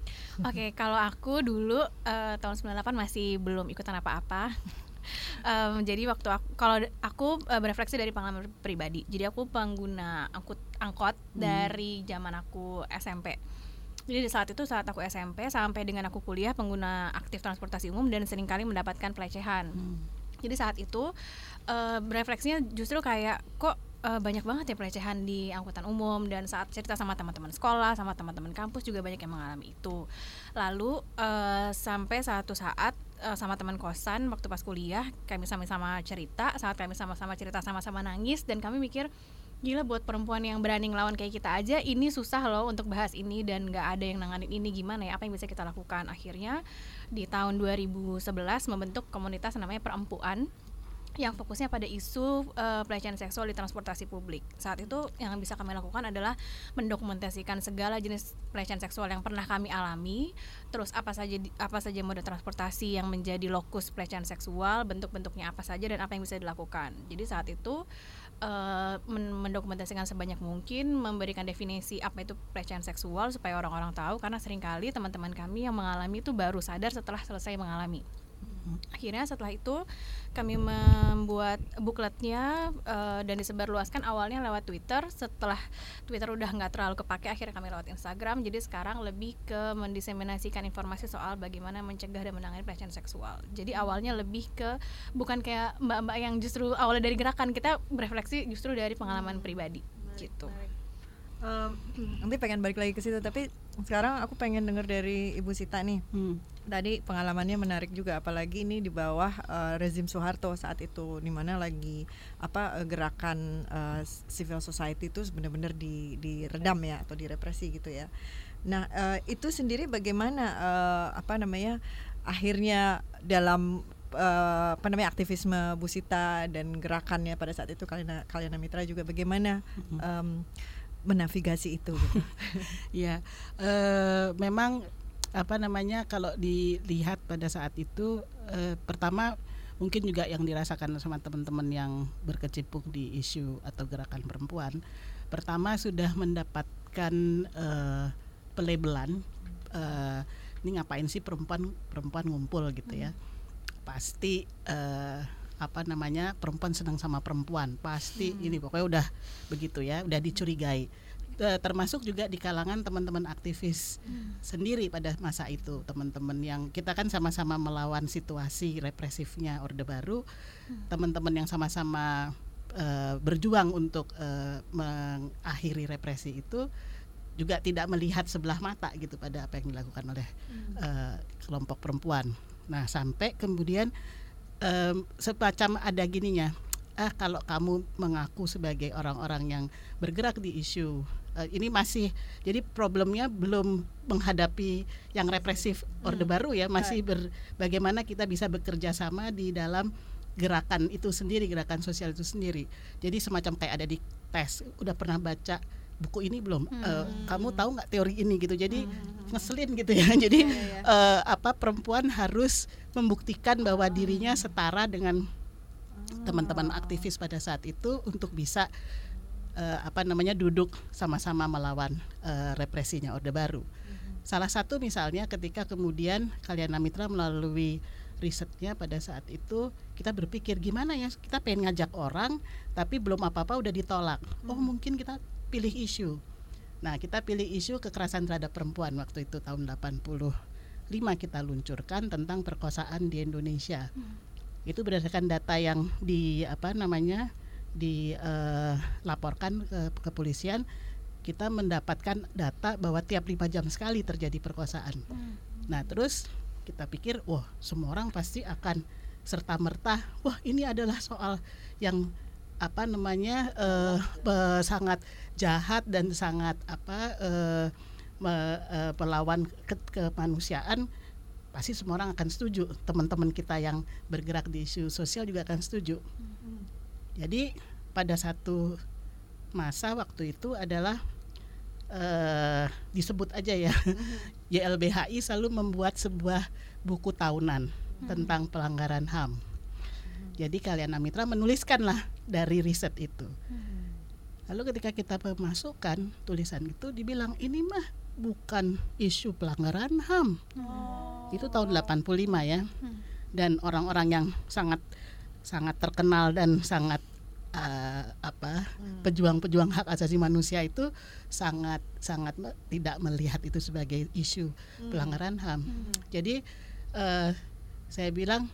Oke, 0.47 0.55
okay, 0.55 0.69
kalau 0.81 0.95
aku 0.95 1.43
dulu 1.43 1.83
uh, 1.83 2.35
tahun 2.39 2.55
98 2.63 2.95
masih 2.95 3.43
belum 3.43 3.67
ikutan 3.75 3.99
apa-apa 3.99 4.55
um, 5.43 5.83
jadi 5.83 6.07
waktu 6.07 6.29
aku 6.31 6.49
kalau 6.55 6.77
aku 7.03 7.43
uh, 7.51 7.59
berefleksi 7.59 7.99
dari 7.99 8.15
pengalaman 8.15 8.47
pribadi 8.63 9.03
jadi 9.11 9.35
aku 9.35 9.51
pengguna 9.51 10.31
angkut 10.31 10.59
angkot 10.79 11.15
hmm. 11.15 11.39
dari 11.39 12.03
zaman 12.07 12.39
aku 12.39 12.87
SMP 12.91 13.39
jadi 14.07 14.23
di 14.23 14.31
saat 14.31 14.47
itu 14.55 14.63
saat 14.63 14.87
aku 14.87 15.03
SMP 15.03 15.51
sampai 15.51 15.83
dengan 15.83 16.07
aku 16.07 16.23
kuliah 16.23 16.55
pengguna 16.55 17.11
aktif 17.11 17.43
transportasi 17.43 17.91
umum 17.91 18.07
dan 18.07 18.23
sering 18.31 18.47
kali 18.47 18.63
mendapatkan 18.63 19.11
pelecehan 19.11 19.75
hmm. 19.75 19.97
jadi 20.43 20.55
saat 20.55 20.77
itu 20.79 21.11
uh, 21.67 21.99
berefleksinya 22.03 22.63
justru 22.75 23.03
kayak 23.03 23.43
kok 23.59 23.79
uh, 24.07 24.21
banyak 24.23 24.47
banget 24.47 24.73
ya 24.73 24.77
pelecehan 24.79 25.27
di 25.27 25.51
angkutan 25.51 25.83
umum 25.83 26.23
dan 26.31 26.47
saat 26.47 26.71
cerita 26.71 26.95
sama 26.95 27.19
teman-teman 27.19 27.51
sekolah 27.51 27.99
sama 27.99 28.15
teman-teman 28.15 28.55
kampus 28.55 28.87
juga 28.87 29.03
banyak 29.03 29.19
yang 29.19 29.33
mengalami 29.35 29.75
itu. 29.75 30.07
Lalu 30.55 31.03
uh, 31.19 31.71
sampai 31.75 32.23
satu 32.23 32.55
saat 32.55 32.95
uh, 33.27 33.35
sama 33.35 33.59
teman 33.59 33.77
kosan 33.77 34.31
waktu 34.31 34.47
pas 34.47 34.63
kuliah 34.63 35.11
kami 35.27 35.51
sama-sama 35.51 35.99
cerita 36.07 36.55
saat 36.57 36.79
kami 36.79 36.95
sama-sama 36.95 37.35
cerita 37.35 37.59
sama-sama 37.59 38.01
nangis 38.07 38.47
dan 38.47 38.63
kami 38.63 38.79
mikir 38.79 39.11
gila 39.65 39.89
buat 39.89 40.05
perempuan 40.05 40.45
yang 40.45 40.61
berani 40.61 40.93
ngelawan 40.93 41.17
kayak 41.17 41.41
kita 41.41 41.49
aja 41.49 41.77
ini 41.81 42.13
susah 42.13 42.45
loh 42.45 42.69
untuk 42.69 42.93
bahas 42.93 43.17
ini 43.17 43.41
dan 43.41 43.73
nggak 43.73 43.87
ada 43.99 44.05
yang 44.05 44.21
nanganin 44.21 44.53
ini 44.53 44.69
gimana 44.69 45.09
ya? 45.09 45.17
Apa 45.17 45.25
yang 45.25 45.33
bisa 45.33 45.49
kita 45.49 45.65
lakukan? 45.65 46.13
Akhirnya 46.13 46.61
di 47.09 47.25
tahun 47.25 47.57
2011 47.57 48.21
membentuk 48.69 49.09
komunitas 49.09 49.57
namanya 49.57 49.81
perempuan 49.81 50.53
yang 51.17 51.33
fokusnya 51.33 51.73
pada 51.73 51.89
isu 51.89 52.53
uh, 52.53 52.85
pelecehan 52.85 53.17
seksual 53.17 53.49
di 53.49 53.57
transportasi 53.57 54.05
publik. 54.05 54.45
Saat 54.61 54.85
itu 54.85 55.09
yang 55.17 55.33
bisa 55.41 55.57
kami 55.57 55.73
lakukan 55.73 56.05
adalah 56.05 56.37
mendokumentasikan 56.77 57.65
segala 57.65 57.97
jenis 57.97 58.37
pelecehan 58.53 58.81
seksual 58.81 59.09
yang 59.09 59.25
pernah 59.25 59.49
kami 59.49 59.73
alami, 59.73 60.37
terus 60.69 60.93
apa 60.93 61.17
saja 61.17 61.41
apa 61.57 61.79
saja 61.81 62.05
moda 62.05 62.21
transportasi 62.21 63.01
yang 63.01 63.09
menjadi 63.09 63.49
lokus 63.49 63.89
pelecehan 63.89 64.29
seksual, 64.29 64.85
bentuk-bentuknya 64.85 65.49
apa 65.49 65.65
saja 65.65 65.89
dan 65.89 66.05
apa 66.05 66.13
yang 66.13 66.23
bisa 66.25 66.37
dilakukan. 66.37 66.93
Jadi 67.09 67.25
saat 67.25 67.49
itu 67.49 67.89
uh, 68.45 68.97
mendokumentasikan 69.09 70.05
sebanyak 70.05 70.41
mungkin, 70.45 70.93
memberikan 70.93 71.49
definisi 71.49 71.97
apa 72.05 72.29
itu 72.29 72.37
pelecehan 72.53 72.85
seksual 72.85 73.33
supaya 73.33 73.57
orang-orang 73.57 73.97
tahu 73.97 74.21
karena 74.21 74.37
sering 74.37 74.61
kali 74.61 74.93
teman-teman 74.93 75.33
kami 75.33 75.65
yang 75.65 75.77
mengalami 75.77 76.21
itu 76.21 76.37
baru 76.37 76.61
sadar 76.61 76.93
setelah 76.93 77.25
selesai 77.25 77.57
mengalami 77.57 78.05
Akhirnya 78.93 79.25
setelah 79.25 79.53
itu 79.55 79.87
kami 80.37 80.61
membuat 80.61 81.63
bukletnya 81.81 82.75
uh, 82.85 83.25
dan 83.25 83.37
disebarluaskan 83.41 84.05
awalnya 84.05 84.45
lewat 84.45 84.69
Twitter. 84.69 85.07
Setelah 85.09 85.59
Twitter 86.05 86.29
udah 86.29 86.51
nggak 86.51 86.73
terlalu 86.77 86.95
kepake, 87.01 87.33
akhirnya 87.33 87.55
kami 87.57 87.73
lewat 87.73 87.89
Instagram. 87.89 88.45
Jadi 88.45 88.59
sekarang 88.61 89.01
lebih 89.01 89.39
ke 89.49 89.73
mendiseminasikan 89.73 90.67
informasi 90.69 91.09
soal 91.09 91.41
bagaimana 91.41 91.81
mencegah 91.81 92.21
dan 92.21 92.35
menangani 92.37 92.67
pelecehan 92.67 92.93
seksual. 92.93 93.41
Jadi 93.57 93.73
awalnya 93.73 94.13
lebih 94.13 94.51
ke 94.53 94.77
bukan 95.17 95.41
kayak 95.41 95.79
mbak-mbak 95.81 96.17
yang 96.21 96.35
justru 96.43 96.77
awalnya 96.77 97.09
dari 97.09 97.17
gerakan 97.17 97.57
kita 97.57 97.81
berefleksi 97.89 98.45
justru 98.51 98.77
dari 98.77 98.93
pengalaman 98.93 99.41
pribadi 99.41 99.81
gitu. 100.21 100.49
Um, 101.45 101.77
nanti 102.25 102.37
pengen 102.41 102.65
balik 102.65 102.81
lagi 102.81 102.97
ke 102.97 103.05
situ 103.05 103.21
tapi 103.21 103.53
sekarang 103.85 104.25
aku 104.25 104.41
pengen 104.41 104.65
dengar 104.65 104.89
dari 104.89 105.37
Ibu 105.37 105.53
Sita 105.53 105.85
nih. 105.85 106.01
Hmm. 106.13 106.41
Tadi 106.67 106.99
pengalamannya 107.05 107.61
menarik 107.61 107.95
juga 107.95 108.19
apalagi 108.19 108.67
ini 108.67 108.83
di 108.83 108.91
bawah 108.91 109.31
uh, 109.47 109.75
rezim 109.79 110.11
Soeharto 110.11 110.51
saat 110.59 110.83
itu 110.83 111.23
di 111.23 111.31
mana 111.31 111.61
lagi 111.61 112.09
apa 112.41 112.81
uh, 112.81 112.85
gerakan 112.89 113.69
uh, 113.69 114.01
civil 114.27 114.59
society 114.59 115.13
itu 115.13 115.23
benar-benar 115.31 115.77
di 115.77 116.19
diredam 116.19 116.81
ya 116.83 117.05
atau 117.05 117.15
direpresi 117.15 117.71
gitu 117.71 117.93
ya. 117.93 118.11
Nah, 118.67 118.91
uh, 118.91 119.19
itu 119.31 119.55
sendiri 119.55 119.87
bagaimana 119.87 120.45
uh, 120.59 121.09
apa 121.15 121.39
namanya 121.39 121.79
akhirnya 122.27 123.07
dalam 123.23 123.87
uh, 124.11 124.75
apa 124.75 124.87
namanya 124.91 125.15
aktivisme 125.15 125.79
Bu 125.79 125.87
Sita 125.87 126.51
dan 126.51 126.75
gerakannya 126.83 127.39
pada 127.39 127.55
saat 127.55 127.71
itu 127.71 127.87
kalian 127.87 128.27
kalian 128.27 128.59
Mitra 128.59 128.83
juga 128.83 129.07
bagaimana 129.07 129.63
um, 130.03 130.43
menavigasi 131.07 131.79
itu 131.79 131.95
gitu. 131.95 132.21
ya 133.07 133.23
uh, 133.63 134.35
memang 134.37 134.83
apa 135.31 135.57
namanya 135.61 136.05
kalau 136.09 136.33
dilihat 136.35 137.23
pada 137.31 137.47
saat 137.47 137.73
itu 137.79 138.25
uh, 138.51 138.75
pertama 138.85 139.39
mungkin 139.77 140.09
juga 140.09 140.25
yang 140.25 140.43
dirasakan 140.43 140.97
sama 140.97 141.21
teman-teman 141.21 141.69
yang 141.69 141.93
berkecimpung 142.25 142.83
di 142.89 143.21
isu 143.21 143.61
atau 143.63 143.85
gerakan 143.85 144.25
perempuan 144.25 144.81
pertama 145.29 145.77
sudah 145.77 146.17
mendapatkan 146.17 147.15
uh, 147.53 148.09
pelabelan 148.57 149.21
uh, 149.77 150.25
ini 150.65 150.81
ngapain 150.81 151.07
sih 151.07 151.21
perempuan 151.21 151.77
perempuan 151.93 152.25
ngumpul 152.27 152.65
gitu 152.73 152.97
ya 152.97 153.13
pasti 153.85 154.49
uh, 154.67 155.23
apa 155.57 155.85
namanya 155.89 156.37
perempuan 156.37 156.77
senang 156.77 157.01
sama 157.01 157.25
perempuan 157.25 157.81
pasti 157.81 158.33
hmm. 158.33 158.47
ini 158.47 158.57
pokoknya 158.61 158.85
udah 158.85 159.07
begitu 159.49 159.81
ya 159.81 160.05
udah 160.05 160.21
dicurigai 160.21 161.07
termasuk 161.37 162.01
juga 162.01 162.25
di 162.33 162.41
kalangan 162.41 162.81
teman-teman 162.81 163.29
aktivis 163.29 164.01
hmm. 164.09 164.41
sendiri 164.41 164.89
pada 164.89 165.13
masa 165.21 165.45
itu 165.53 165.85
teman-teman 165.85 166.41
yang 166.41 166.63
kita 166.73 166.97
kan 166.97 167.13
sama-sama 167.13 167.61
melawan 167.61 168.09
situasi 168.09 168.81
represifnya 168.81 169.61
orde 169.61 169.85
baru 169.85 170.25
hmm. 170.25 170.89
teman-teman 170.89 171.45
yang 171.45 171.49
sama-sama 171.49 172.33
e, 172.73 172.87
berjuang 173.21 173.69
untuk 173.77 174.09
e, 174.17 174.29
mengakhiri 174.73 175.85
represi 175.85 176.41
itu 176.41 176.73
juga 177.37 177.61
tidak 177.61 177.85
melihat 177.93 178.25
sebelah 178.25 178.57
mata 178.65 178.89
gitu 178.97 179.21
pada 179.21 179.45
apa 179.45 179.61
yang 179.61 179.77
dilakukan 179.77 180.09
oleh 180.09 180.25
hmm. 180.25 180.75
e, 180.81 180.89
kelompok 181.45 181.85
perempuan 181.85 182.33
nah 182.65 182.89
sampai 182.89 183.37
kemudian 183.37 183.93
um, 184.63 185.05
semacam 185.21 185.81
ada 185.83 186.05
gininya. 186.07 186.53
Ah 186.97 187.13
kalau 187.13 187.41
kamu 187.45 187.85
mengaku 188.01 188.49
sebagai 188.49 188.89
orang-orang 188.97 189.43
yang 189.53 189.65
bergerak 190.01 190.41
di 190.41 190.57
isu 190.61 191.05
uh, 191.37 191.47
ini 191.53 191.69
masih 191.69 192.09
jadi 192.41 192.65
problemnya 192.65 193.29
belum 193.29 193.85
menghadapi 194.09 194.89
yang 195.13 195.29
represif 195.29 195.85
orde 196.01 196.25
hmm. 196.25 196.33
baru 196.33 196.51
ya 196.57 196.67
masih 196.73 197.05
ber, 197.05 197.29
bagaimana 197.61 198.03
kita 198.03 198.25
bisa 198.25 198.49
bekerja 198.49 198.97
sama 198.97 199.29
di 199.29 199.53
dalam 199.53 199.93
gerakan 200.37 200.89
itu 200.93 201.13
sendiri 201.13 201.49
gerakan 201.49 201.81
sosial 201.81 202.13
itu 202.13 202.25
sendiri. 202.25 202.69
Jadi 203.01 203.17
semacam 203.21 203.57
kayak 203.57 203.73
ada 203.81 203.87
di 203.89 204.01
tes 204.33 204.65
udah 204.81 204.93
pernah 204.93 205.17
baca 205.17 205.61
buku 205.97 206.29
ini 206.29 206.45
belum 206.45 206.69
hmm. 206.69 206.83
uh, 206.85 207.05
kamu 207.25 207.49
tahu 207.57 207.69
nggak 207.81 207.89
teori 207.89 208.15
ini 208.21 208.37
gitu 208.37 208.53
jadi 208.53 208.85
hmm. 208.85 209.33
ngeselin 209.33 209.71
gitu 209.73 209.93
ya 209.97 210.09
jadi 210.29 210.41
yeah, 210.45 210.83
yeah. 210.83 210.85
Uh, 210.85 211.21
apa 211.25 211.57
perempuan 211.57 212.13
harus 212.13 212.69
membuktikan 212.93 213.57
bahwa 213.65 213.89
dirinya 213.89 214.37
setara 214.37 214.85
dengan 214.85 215.25
teman-teman 216.23 216.71
aktivis 216.71 217.19
pada 217.19 217.41
saat 217.41 217.65
itu 217.67 217.99
untuk 218.07 218.31
bisa 218.31 218.71
uh, 219.57 219.79
apa 219.83 220.05
namanya 220.05 220.37
duduk 220.37 220.71
sama-sama 220.93 221.49
melawan 221.49 221.97
uh, 222.23 222.53
represinya 222.61 223.17
orde 223.17 223.33
baru 223.33 223.65
hmm. 223.65 224.23
salah 224.23 224.53
satu 224.53 224.77
misalnya 224.77 225.25
ketika 225.25 225.65
kemudian 225.65 226.29
kalian 226.45 226.77
Mitra 226.77 227.09
melalui 227.09 227.81
risetnya 228.17 228.73
pada 228.73 228.97
saat 228.97 229.25
itu 229.29 229.69
kita 229.93 230.09
berpikir 230.13 230.57
gimana 230.57 230.97
ya 230.97 231.13
kita 231.13 231.41
pengen 231.41 231.69
ngajak 231.69 231.93
orang 231.93 232.41
tapi 232.73 232.97
belum 232.97 233.21
apa-apa 233.21 233.61
udah 233.61 233.73
ditolak 233.73 234.21
oh 234.49 234.57
hmm. 234.57 234.65
mungkin 234.73 234.97
kita 234.97 235.21
pilih 235.57 235.73
isu. 235.73 236.21
Nah, 236.85 237.01
kita 237.01 237.25
pilih 237.25 237.49
isu 237.49 237.81
kekerasan 237.81 238.29
terhadap 238.29 238.53
perempuan 238.53 238.93
waktu 239.01 239.25
itu 239.25 239.41
tahun 239.41 239.65
85 239.65 240.37
kita 241.17 241.41
luncurkan 241.41 242.13
tentang 242.13 242.45
perkosaan 242.45 243.09
di 243.09 243.25
Indonesia. 243.25 243.89
Hmm. 243.97 244.21
Itu 244.69 244.85
berdasarkan 244.85 245.33
data 245.33 245.57
yang 245.57 245.89
di 246.05 246.45
apa 246.45 246.77
namanya 246.77 247.33
dilaporkan 247.73 249.65
uh, 249.65 249.89
ke 249.97 250.05
kepolisian 250.05 250.69
kita 251.25 251.49
mendapatkan 251.49 252.29
data 252.37 252.77
bahwa 252.77 253.01
tiap 253.01 253.25
lima 253.27 253.49
jam 253.49 253.65
sekali 253.73 254.05
terjadi 254.05 254.37
perkosaan. 254.37 255.01
Hmm. 255.09 255.41
Nah, 255.73 255.89
terus 255.89 256.29
kita 256.69 256.85
pikir, 256.85 257.25
wah, 257.25 257.49
semua 257.65 257.97
orang 257.97 258.13
pasti 258.13 258.45
akan 258.45 258.85
serta 259.25 259.57
merta, 259.57 260.05
wah, 260.21 260.37
ini 260.45 260.69
adalah 260.69 261.01
soal 261.01 261.41
yang 261.81 262.13
apa 262.57 262.89
namanya 262.89 263.53
uh, 263.57 264.01
uh, 264.25 264.61
sangat 264.65 265.05
jahat 265.37 265.85
dan 265.85 266.09
sangat 266.17 266.57
apa 266.65 266.99
uh, 267.21 267.67
me, 268.17 268.33
uh, 268.73 268.93
melawan 268.97 269.45
ke, 269.69 269.77
kemanusiaan 269.93 270.89
pasti 271.53 271.73
semua 271.73 271.97
orang 271.97 272.13
akan 272.13 272.29
setuju 272.29 272.69
teman-teman 272.85 273.33
kita 273.33 273.57
yang 273.57 273.81
bergerak 274.13 274.49
di 274.49 274.69
isu 274.69 274.93
sosial 274.93 275.25
juga 275.25 275.45
akan 275.45 275.61
setuju 275.61 276.01
mm-hmm. 276.01 276.59
jadi 277.17 277.57
pada 277.97 278.13
satu 278.17 278.77
masa 279.57 279.97
waktu 279.97 280.37
itu 280.37 280.53
adalah 280.53 281.01
uh, 281.89 282.69
disebut 282.93 283.33
aja 283.33 283.57
ya 283.57 283.73
mm-hmm. 283.73 284.53
YLBHI 284.57 285.17
selalu 285.25 285.49
membuat 285.49 285.97
sebuah 285.97 286.45
buku 286.85 287.13
tahunan 287.13 287.73
mm-hmm. 287.73 288.09
tentang 288.09 288.49
pelanggaran 288.53 289.09
HAM 289.09 289.41
jadi 290.37 290.61
kalian 290.61 290.93
Amitra 290.93 291.25
menuliskanlah 291.25 292.16
dari 292.27 292.61
riset 292.61 292.93
itu. 292.99 293.27
Hmm. 293.27 293.95
Lalu 294.47 294.75
ketika 294.75 294.91
kita 294.95 295.15
memasukkan 295.19 296.11
tulisan 296.23 296.63
itu 296.71 296.95
dibilang 296.95 297.35
ini 297.43 297.67
mah 297.67 297.87
bukan 298.15 298.79
isu 298.97 299.35
pelanggaran 299.35 299.99
HAM. 300.07 300.39
Oh. 300.63 301.31
Itu 301.35 301.51
tahun 301.51 301.75
85 301.75 302.07
ya. 302.47 302.61
Hmm. 302.63 302.99
Dan 303.35 303.59
orang-orang 303.63 304.07
yang 304.11 304.27
sangat 304.47 304.79
sangat 305.47 305.79
terkenal 305.79 306.35
dan 306.35 306.63
sangat 306.63 306.99
uh, 307.55 308.05
apa 308.23 308.67
hmm. 308.67 309.07
pejuang-pejuang 309.07 309.71
hak 309.71 309.87
asasi 309.87 310.19
manusia 310.19 310.63
itu 310.63 310.91
sangat 311.31 311.79
sangat 312.03 312.35
tidak 312.67 312.99
melihat 312.99 313.39
itu 313.43 313.59
sebagai 313.63 314.11
isu 314.15 314.51
hmm. 314.51 314.91
pelanggaran 314.91 315.39
HAM. 315.39 315.61
Hmm. 315.63 315.93
Jadi 316.11 316.43
uh, 316.95 317.31
saya 317.87 318.11
bilang 318.11 318.51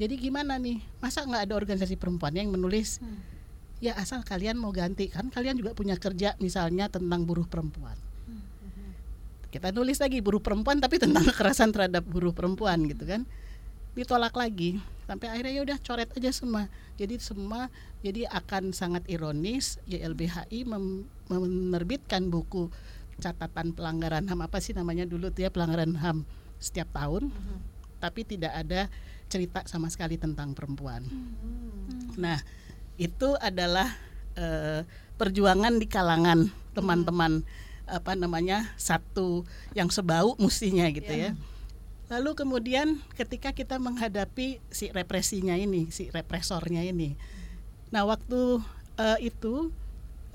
jadi 0.00 0.14
gimana 0.16 0.56
nih? 0.56 0.80
Masa 1.04 1.22
nggak 1.22 1.42
ada 1.50 1.54
organisasi 1.54 2.00
perempuan 2.00 2.32
yang 2.32 2.48
menulis? 2.48 2.98
Hmm. 2.98 3.20
Ya 3.82 3.98
asal 3.98 4.22
kalian 4.22 4.56
mau 4.56 4.70
ganti 4.70 5.10
kan 5.10 5.26
kalian 5.28 5.58
juga 5.58 5.74
punya 5.74 5.98
kerja 5.98 6.38
misalnya 6.38 6.88
tentang 6.88 7.26
buruh 7.28 7.44
perempuan. 7.44 7.98
Hmm. 8.24 8.42
Kita 9.52 9.74
nulis 9.74 10.00
lagi 10.00 10.22
buruh 10.24 10.40
perempuan 10.40 10.80
tapi 10.80 10.96
tentang 11.02 11.26
kekerasan 11.28 11.74
terhadap 11.74 12.06
buruh 12.06 12.32
perempuan 12.32 12.88
gitu 12.88 13.04
kan. 13.04 13.28
Ditolak 13.92 14.32
lagi 14.32 14.80
sampai 15.04 15.28
akhirnya 15.28 15.52
ya 15.60 15.62
udah 15.66 15.78
coret 15.84 16.08
aja 16.16 16.30
semua. 16.32 16.72
Jadi 16.96 17.20
semua 17.20 17.68
jadi 18.00 18.24
akan 18.32 18.72
sangat 18.72 19.04
ironis 19.12 19.76
YLBHI 19.84 20.64
menerbitkan 21.28 22.32
buku 22.32 22.72
catatan 23.20 23.76
pelanggaran 23.76 24.24
HAM 24.26 24.40
apa 24.40 24.58
sih 24.58 24.72
namanya 24.72 25.04
dulu 25.04 25.28
tuh 25.30 25.46
ya 25.46 25.50
pelanggaran 25.52 26.00
HAM 26.00 26.24
setiap 26.56 26.88
tahun. 26.96 27.28
-hmm. 27.28 27.58
Tapi 28.00 28.26
tidak 28.26 28.50
ada 28.56 28.90
cerita 29.32 29.64
sama 29.64 29.88
sekali 29.88 30.20
tentang 30.20 30.52
perempuan. 30.52 31.08
Hmm. 31.08 32.20
Nah, 32.20 32.36
itu 33.00 33.32
adalah 33.40 33.88
uh, 34.36 34.84
perjuangan 35.16 35.80
di 35.80 35.88
kalangan 35.88 36.52
teman-teman 36.76 37.40
apa 37.88 38.12
namanya 38.12 38.72
satu 38.76 39.48
yang 39.72 39.88
sebau 39.88 40.36
mustinya 40.36 40.84
gitu 40.92 41.08
yeah. 41.08 41.32
ya. 41.32 41.50
Lalu 42.12 42.36
kemudian 42.36 43.00
ketika 43.16 43.56
kita 43.56 43.80
menghadapi 43.80 44.60
si 44.68 44.92
represinya 44.92 45.56
ini, 45.56 45.88
si 45.88 46.12
represornya 46.12 46.84
ini. 46.84 47.16
Nah, 47.88 48.04
waktu 48.04 48.60
uh, 49.00 49.18
itu 49.24 49.72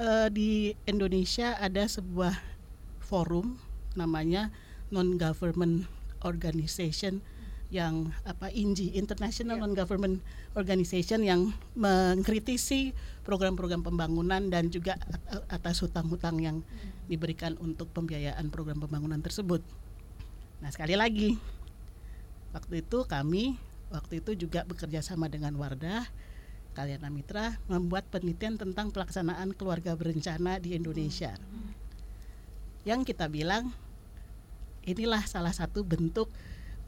uh, 0.02 0.28
di 0.34 0.74
Indonesia 0.90 1.54
ada 1.62 1.86
sebuah 1.86 2.34
forum 2.98 3.62
namanya 3.94 4.50
Non 4.90 5.22
Government 5.22 5.86
Organization 6.26 7.22
yang 7.68 8.16
apa 8.24 8.48
INGI 8.48 8.96
International 8.96 9.60
Non 9.60 9.76
Government 9.76 10.24
Organization 10.56 11.20
yang 11.20 11.52
mengkritisi 11.76 12.96
program-program 13.28 13.84
pembangunan 13.84 14.48
dan 14.48 14.72
juga 14.72 14.96
atas 15.52 15.84
hutang-hutang 15.84 16.40
yang 16.40 16.58
diberikan 17.12 17.60
untuk 17.60 17.92
pembiayaan 17.92 18.48
program 18.48 18.80
pembangunan 18.80 19.20
tersebut. 19.20 19.60
Nah 20.64 20.72
sekali 20.72 20.96
lagi 20.96 21.36
waktu 22.56 22.88
itu 22.88 23.04
kami 23.04 23.60
waktu 23.92 24.24
itu 24.24 24.48
juga 24.48 24.64
bekerja 24.64 25.04
sama 25.04 25.28
dengan 25.28 25.52
Wardah 25.60 26.08
Kalyana 26.72 27.12
Mitra 27.12 27.60
membuat 27.68 28.08
penelitian 28.08 28.56
tentang 28.56 28.96
pelaksanaan 28.96 29.52
keluarga 29.58 29.98
berencana 29.98 30.62
di 30.62 30.78
Indonesia. 30.78 31.36
Yang 32.88 33.12
kita 33.12 33.28
bilang 33.28 33.76
inilah 34.88 35.28
salah 35.28 35.52
satu 35.52 35.84
bentuk 35.84 36.32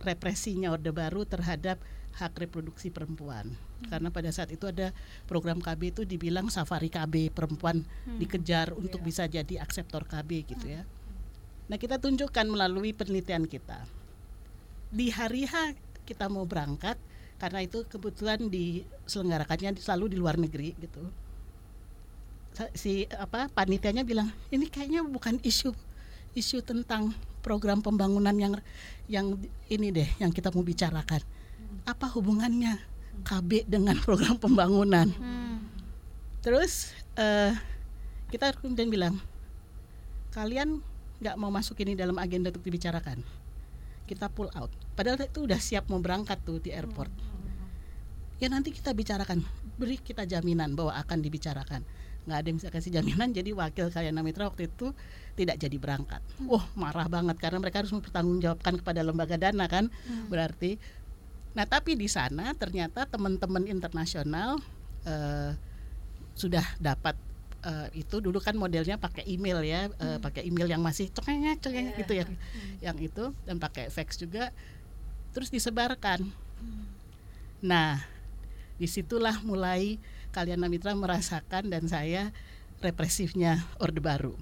represinya 0.03 0.71
Orde 0.73 0.91
Baru 0.91 1.27
terhadap 1.27 1.79
hak 2.19 2.35
reproduksi 2.35 2.91
perempuan. 2.91 3.53
Hmm. 3.53 3.87
Karena 3.87 4.09
pada 4.11 4.29
saat 4.33 4.51
itu 4.51 4.67
ada 4.67 4.91
program 5.29 5.63
KB 5.63 5.81
itu 5.95 6.01
dibilang 6.03 6.51
safari 6.51 6.91
KB 6.91 7.31
perempuan 7.31 7.85
hmm. 7.85 8.19
dikejar 8.19 8.75
untuk 8.75 8.99
yeah. 9.03 9.07
bisa 9.07 9.23
jadi 9.29 9.55
akseptor 9.63 10.03
KB 10.03 10.29
gitu 10.49 10.65
ya. 10.67 10.83
Nah, 11.69 11.77
kita 11.77 12.01
tunjukkan 12.01 12.49
melalui 12.49 12.97
penelitian 12.97 13.45
kita. 13.45 13.85
Di 14.89 15.13
hari 15.13 15.45
H 15.45 15.77
kita 16.09 16.25
mau 16.25 16.49
berangkat 16.49 16.97
karena 17.37 17.61
itu 17.61 17.85
kebetulan 17.85 18.49
diselenggarakannya 18.49 19.77
selalu 19.77 20.11
di 20.11 20.17
luar 20.17 20.35
negeri 20.41 20.73
gitu. 20.81 21.05
Si 22.73 23.05
apa 23.13 23.47
panitianya 23.53 24.03
bilang, 24.03 24.33
"Ini 24.49 24.67
kayaknya 24.67 25.05
bukan 25.05 25.37
isu 25.45 25.71
isu 26.37 26.61
tentang 26.61 27.15
program 27.41 27.79
pembangunan 27.79 28.35
yang 28.35 28.53
yang 29.09 29.39
ini 29.71 29.89
deh 29.89 30.09
yang 30.21 30.29
kita 30.29 30.53
mau 30.53 30.61
bicarakan. 30.61 31.21
Apa 31.87 32.11
hubungannya 32.13 32.77
KB 33.25 33.65
dengan 33.65 33.97
program 34.05 34.37
pembangunan? 34.37 35.09
Hmm. 35.15 35.65
Terus 36.45 36.93
uh, 37.17 37.55
kita 38.29 38.53
kemudian 38.59 38.91
bilang 38.91 39.15
kalian 40.29 40.79
nggak 41.19 41.35
mau 41.35 41.51
masuk 41.51 41.81
ini 41.83 41.97
dalam 41.97 42.15
agenda 42.21 42.53
untuk 42.53 42.63
dibicarakan. 42.63 43.25
Kita 44.05 44.29
pull 44.29 44.49
out. 44.57 44.71
Padahal 44.93 45.21
itu 45.21 45.45
udah 45.45 45.59
siap 45.61 45.89
mau 45.89 46.01
berangkat 46.01 46.41
tuh 46.41 46.57
di 46.61 46.73
airport. 46.73 47.11
Ya 48.39 48.47
nanti 48.47 48.71
kita 48.71 48.95
bicarakan. 48.95 49.43
Beri 49.75 49.99
kita 49.99 50.23
jaminan 50.23 50.73
bahwa 50.73 50.95
akan 50.95 51.19
dibicarakan 51.19 51.83
nggak 52.29 52.45
ada 52.45 52.47
yang 52.53 52.57
bisa 52.61 52.69
kasih 52.69 52.91
jaminan 52.93 53.33
jadi 53.33 53.49
wakil 53.57 53.89
Kalyana 53.89 54.21
Mitra 54.21 54.53
waktu 54.53 54.69
itu 54.69 54.93
tidak 55.39 55.55
jadi 55.55 55.77
berangkat. 55.79 56.19
Hmm. 56.35 56.51
Wah 56.51 56.65
marah 56.75 57.07
banget 57.07 57.39
karena 57.39 57.63
mereka 57.63 57.79
harus 57.79 57.95
mempertanggungjawabkan 57.95 58.83
kepada 58.83 58.99
lembaga 59.07 59.39
dana 59.39 59.71
kan 59.71 59.87
hmm. 59.87 60.27
berarti. 60.27 60.75
Nah 61.55 61.63
tapi 61.63 61.95
di 61.95 62.11
sana 62.11 62.51
ternyata 62.59 63.07
teman-teman 63.07 63.63
internasional 63.71 64.59
uh, 65.07 65.51
sudah 66.35 66.63
dapat 66.83 67.15
uh, 67.63 67.87
itu 67.95 68.19
dulu 68.19 68.43
kan 68.43 68.59
modelnya 68.59 68.99
pakai 68.99 69.23
email 69.31 69.63
ya 69.63 69.87
uh, 69.87 70.19
hmm. 70.19 70.19
pakai 70.19 70.43
email 70.43 70.67
yang 70.67 70.83
masih 70.83 71.07
cengeng 71.15 71.55
cengeng 71.63 71.95
yeah. 71.95 71.99
gitu 72.03 72.13
ya 72.19 72.25
hmm. 72.27 72.75
yang 72.83 72.97
itu 72.99 73.31
dan 73.47 73.55
pakai 73.63 73.87
fax 73.87 74.19
juga 74.19 74.51
terus 75.31 75.47
disebarkan. 75.47 76.27
Hmm. 76.59 76.83
Nah 77.63 78.03
di 78.75 78.87
situlah 78.87 79.39
mulai 79.43 79.99
kalian 80.35 80.63
Mitra 80.67 80.95
merasakan 80.95 81.67
dan 81.71 81.87
saya 81.87 82.31
represifnya 82.79 83.67
Orde 83.79 83.99
Baru. 83.99 84.35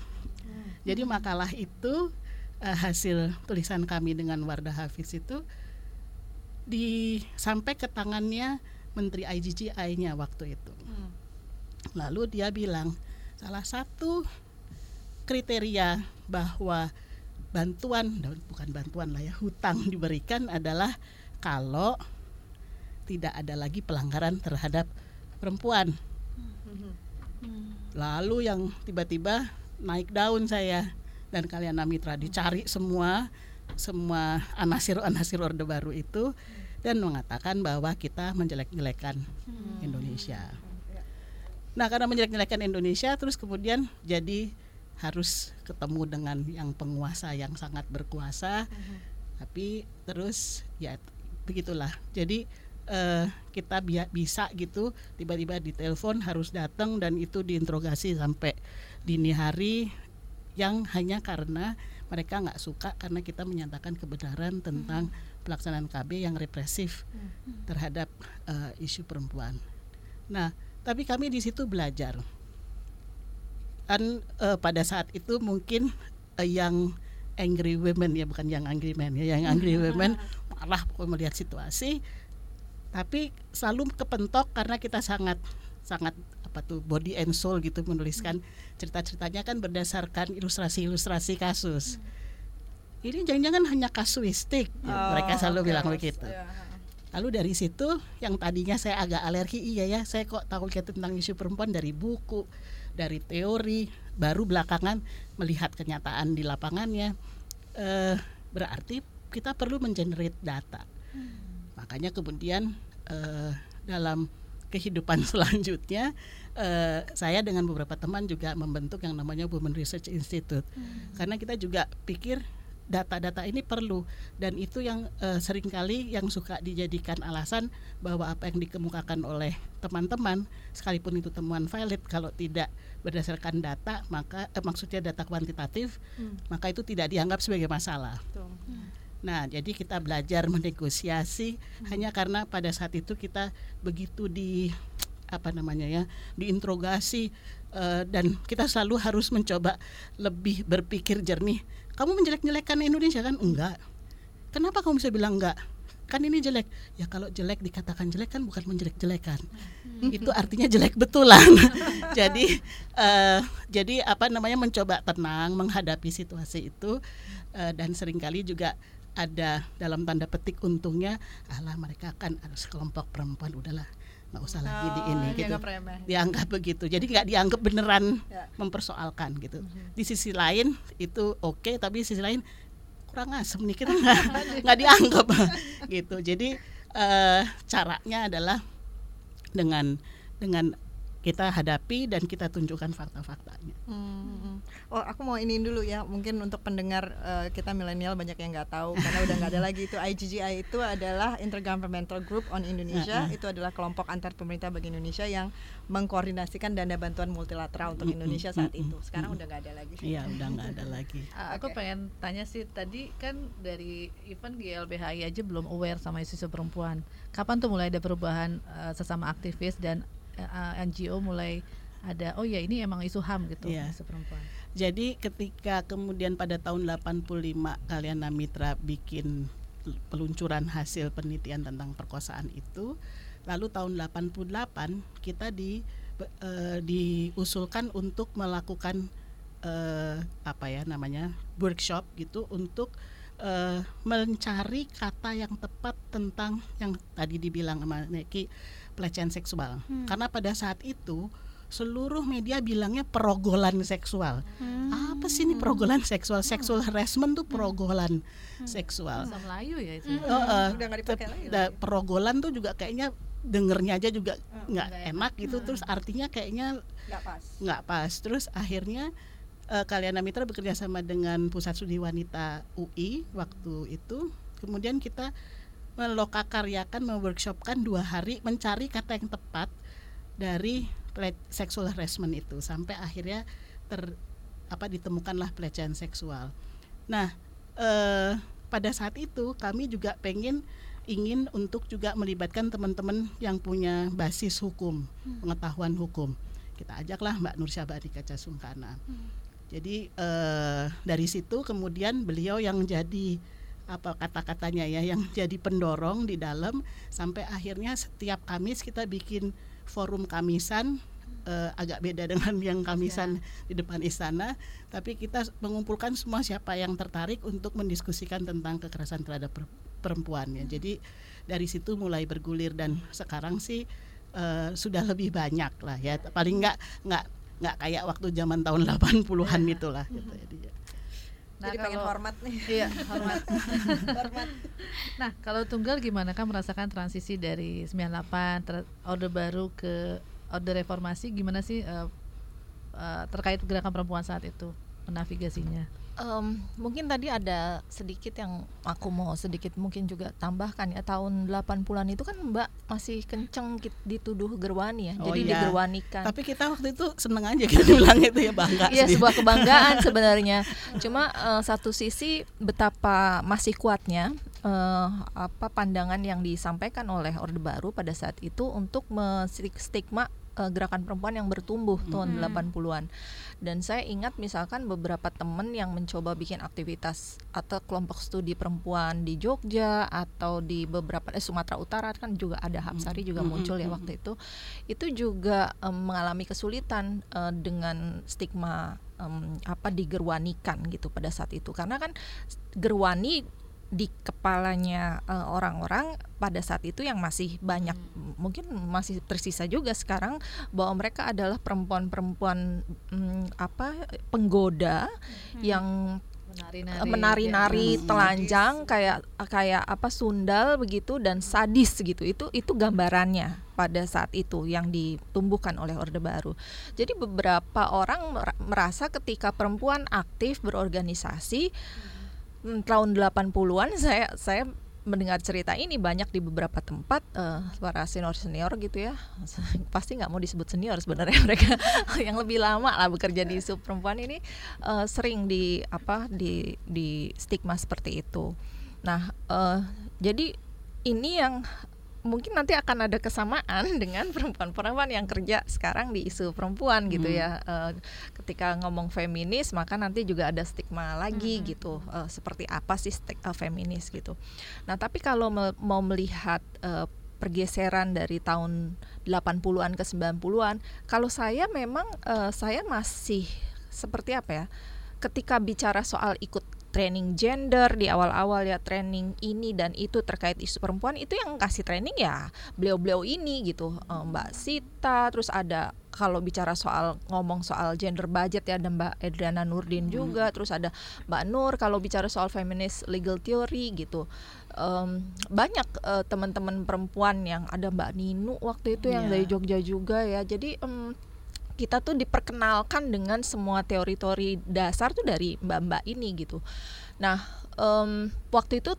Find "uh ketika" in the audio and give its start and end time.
447.63-448.76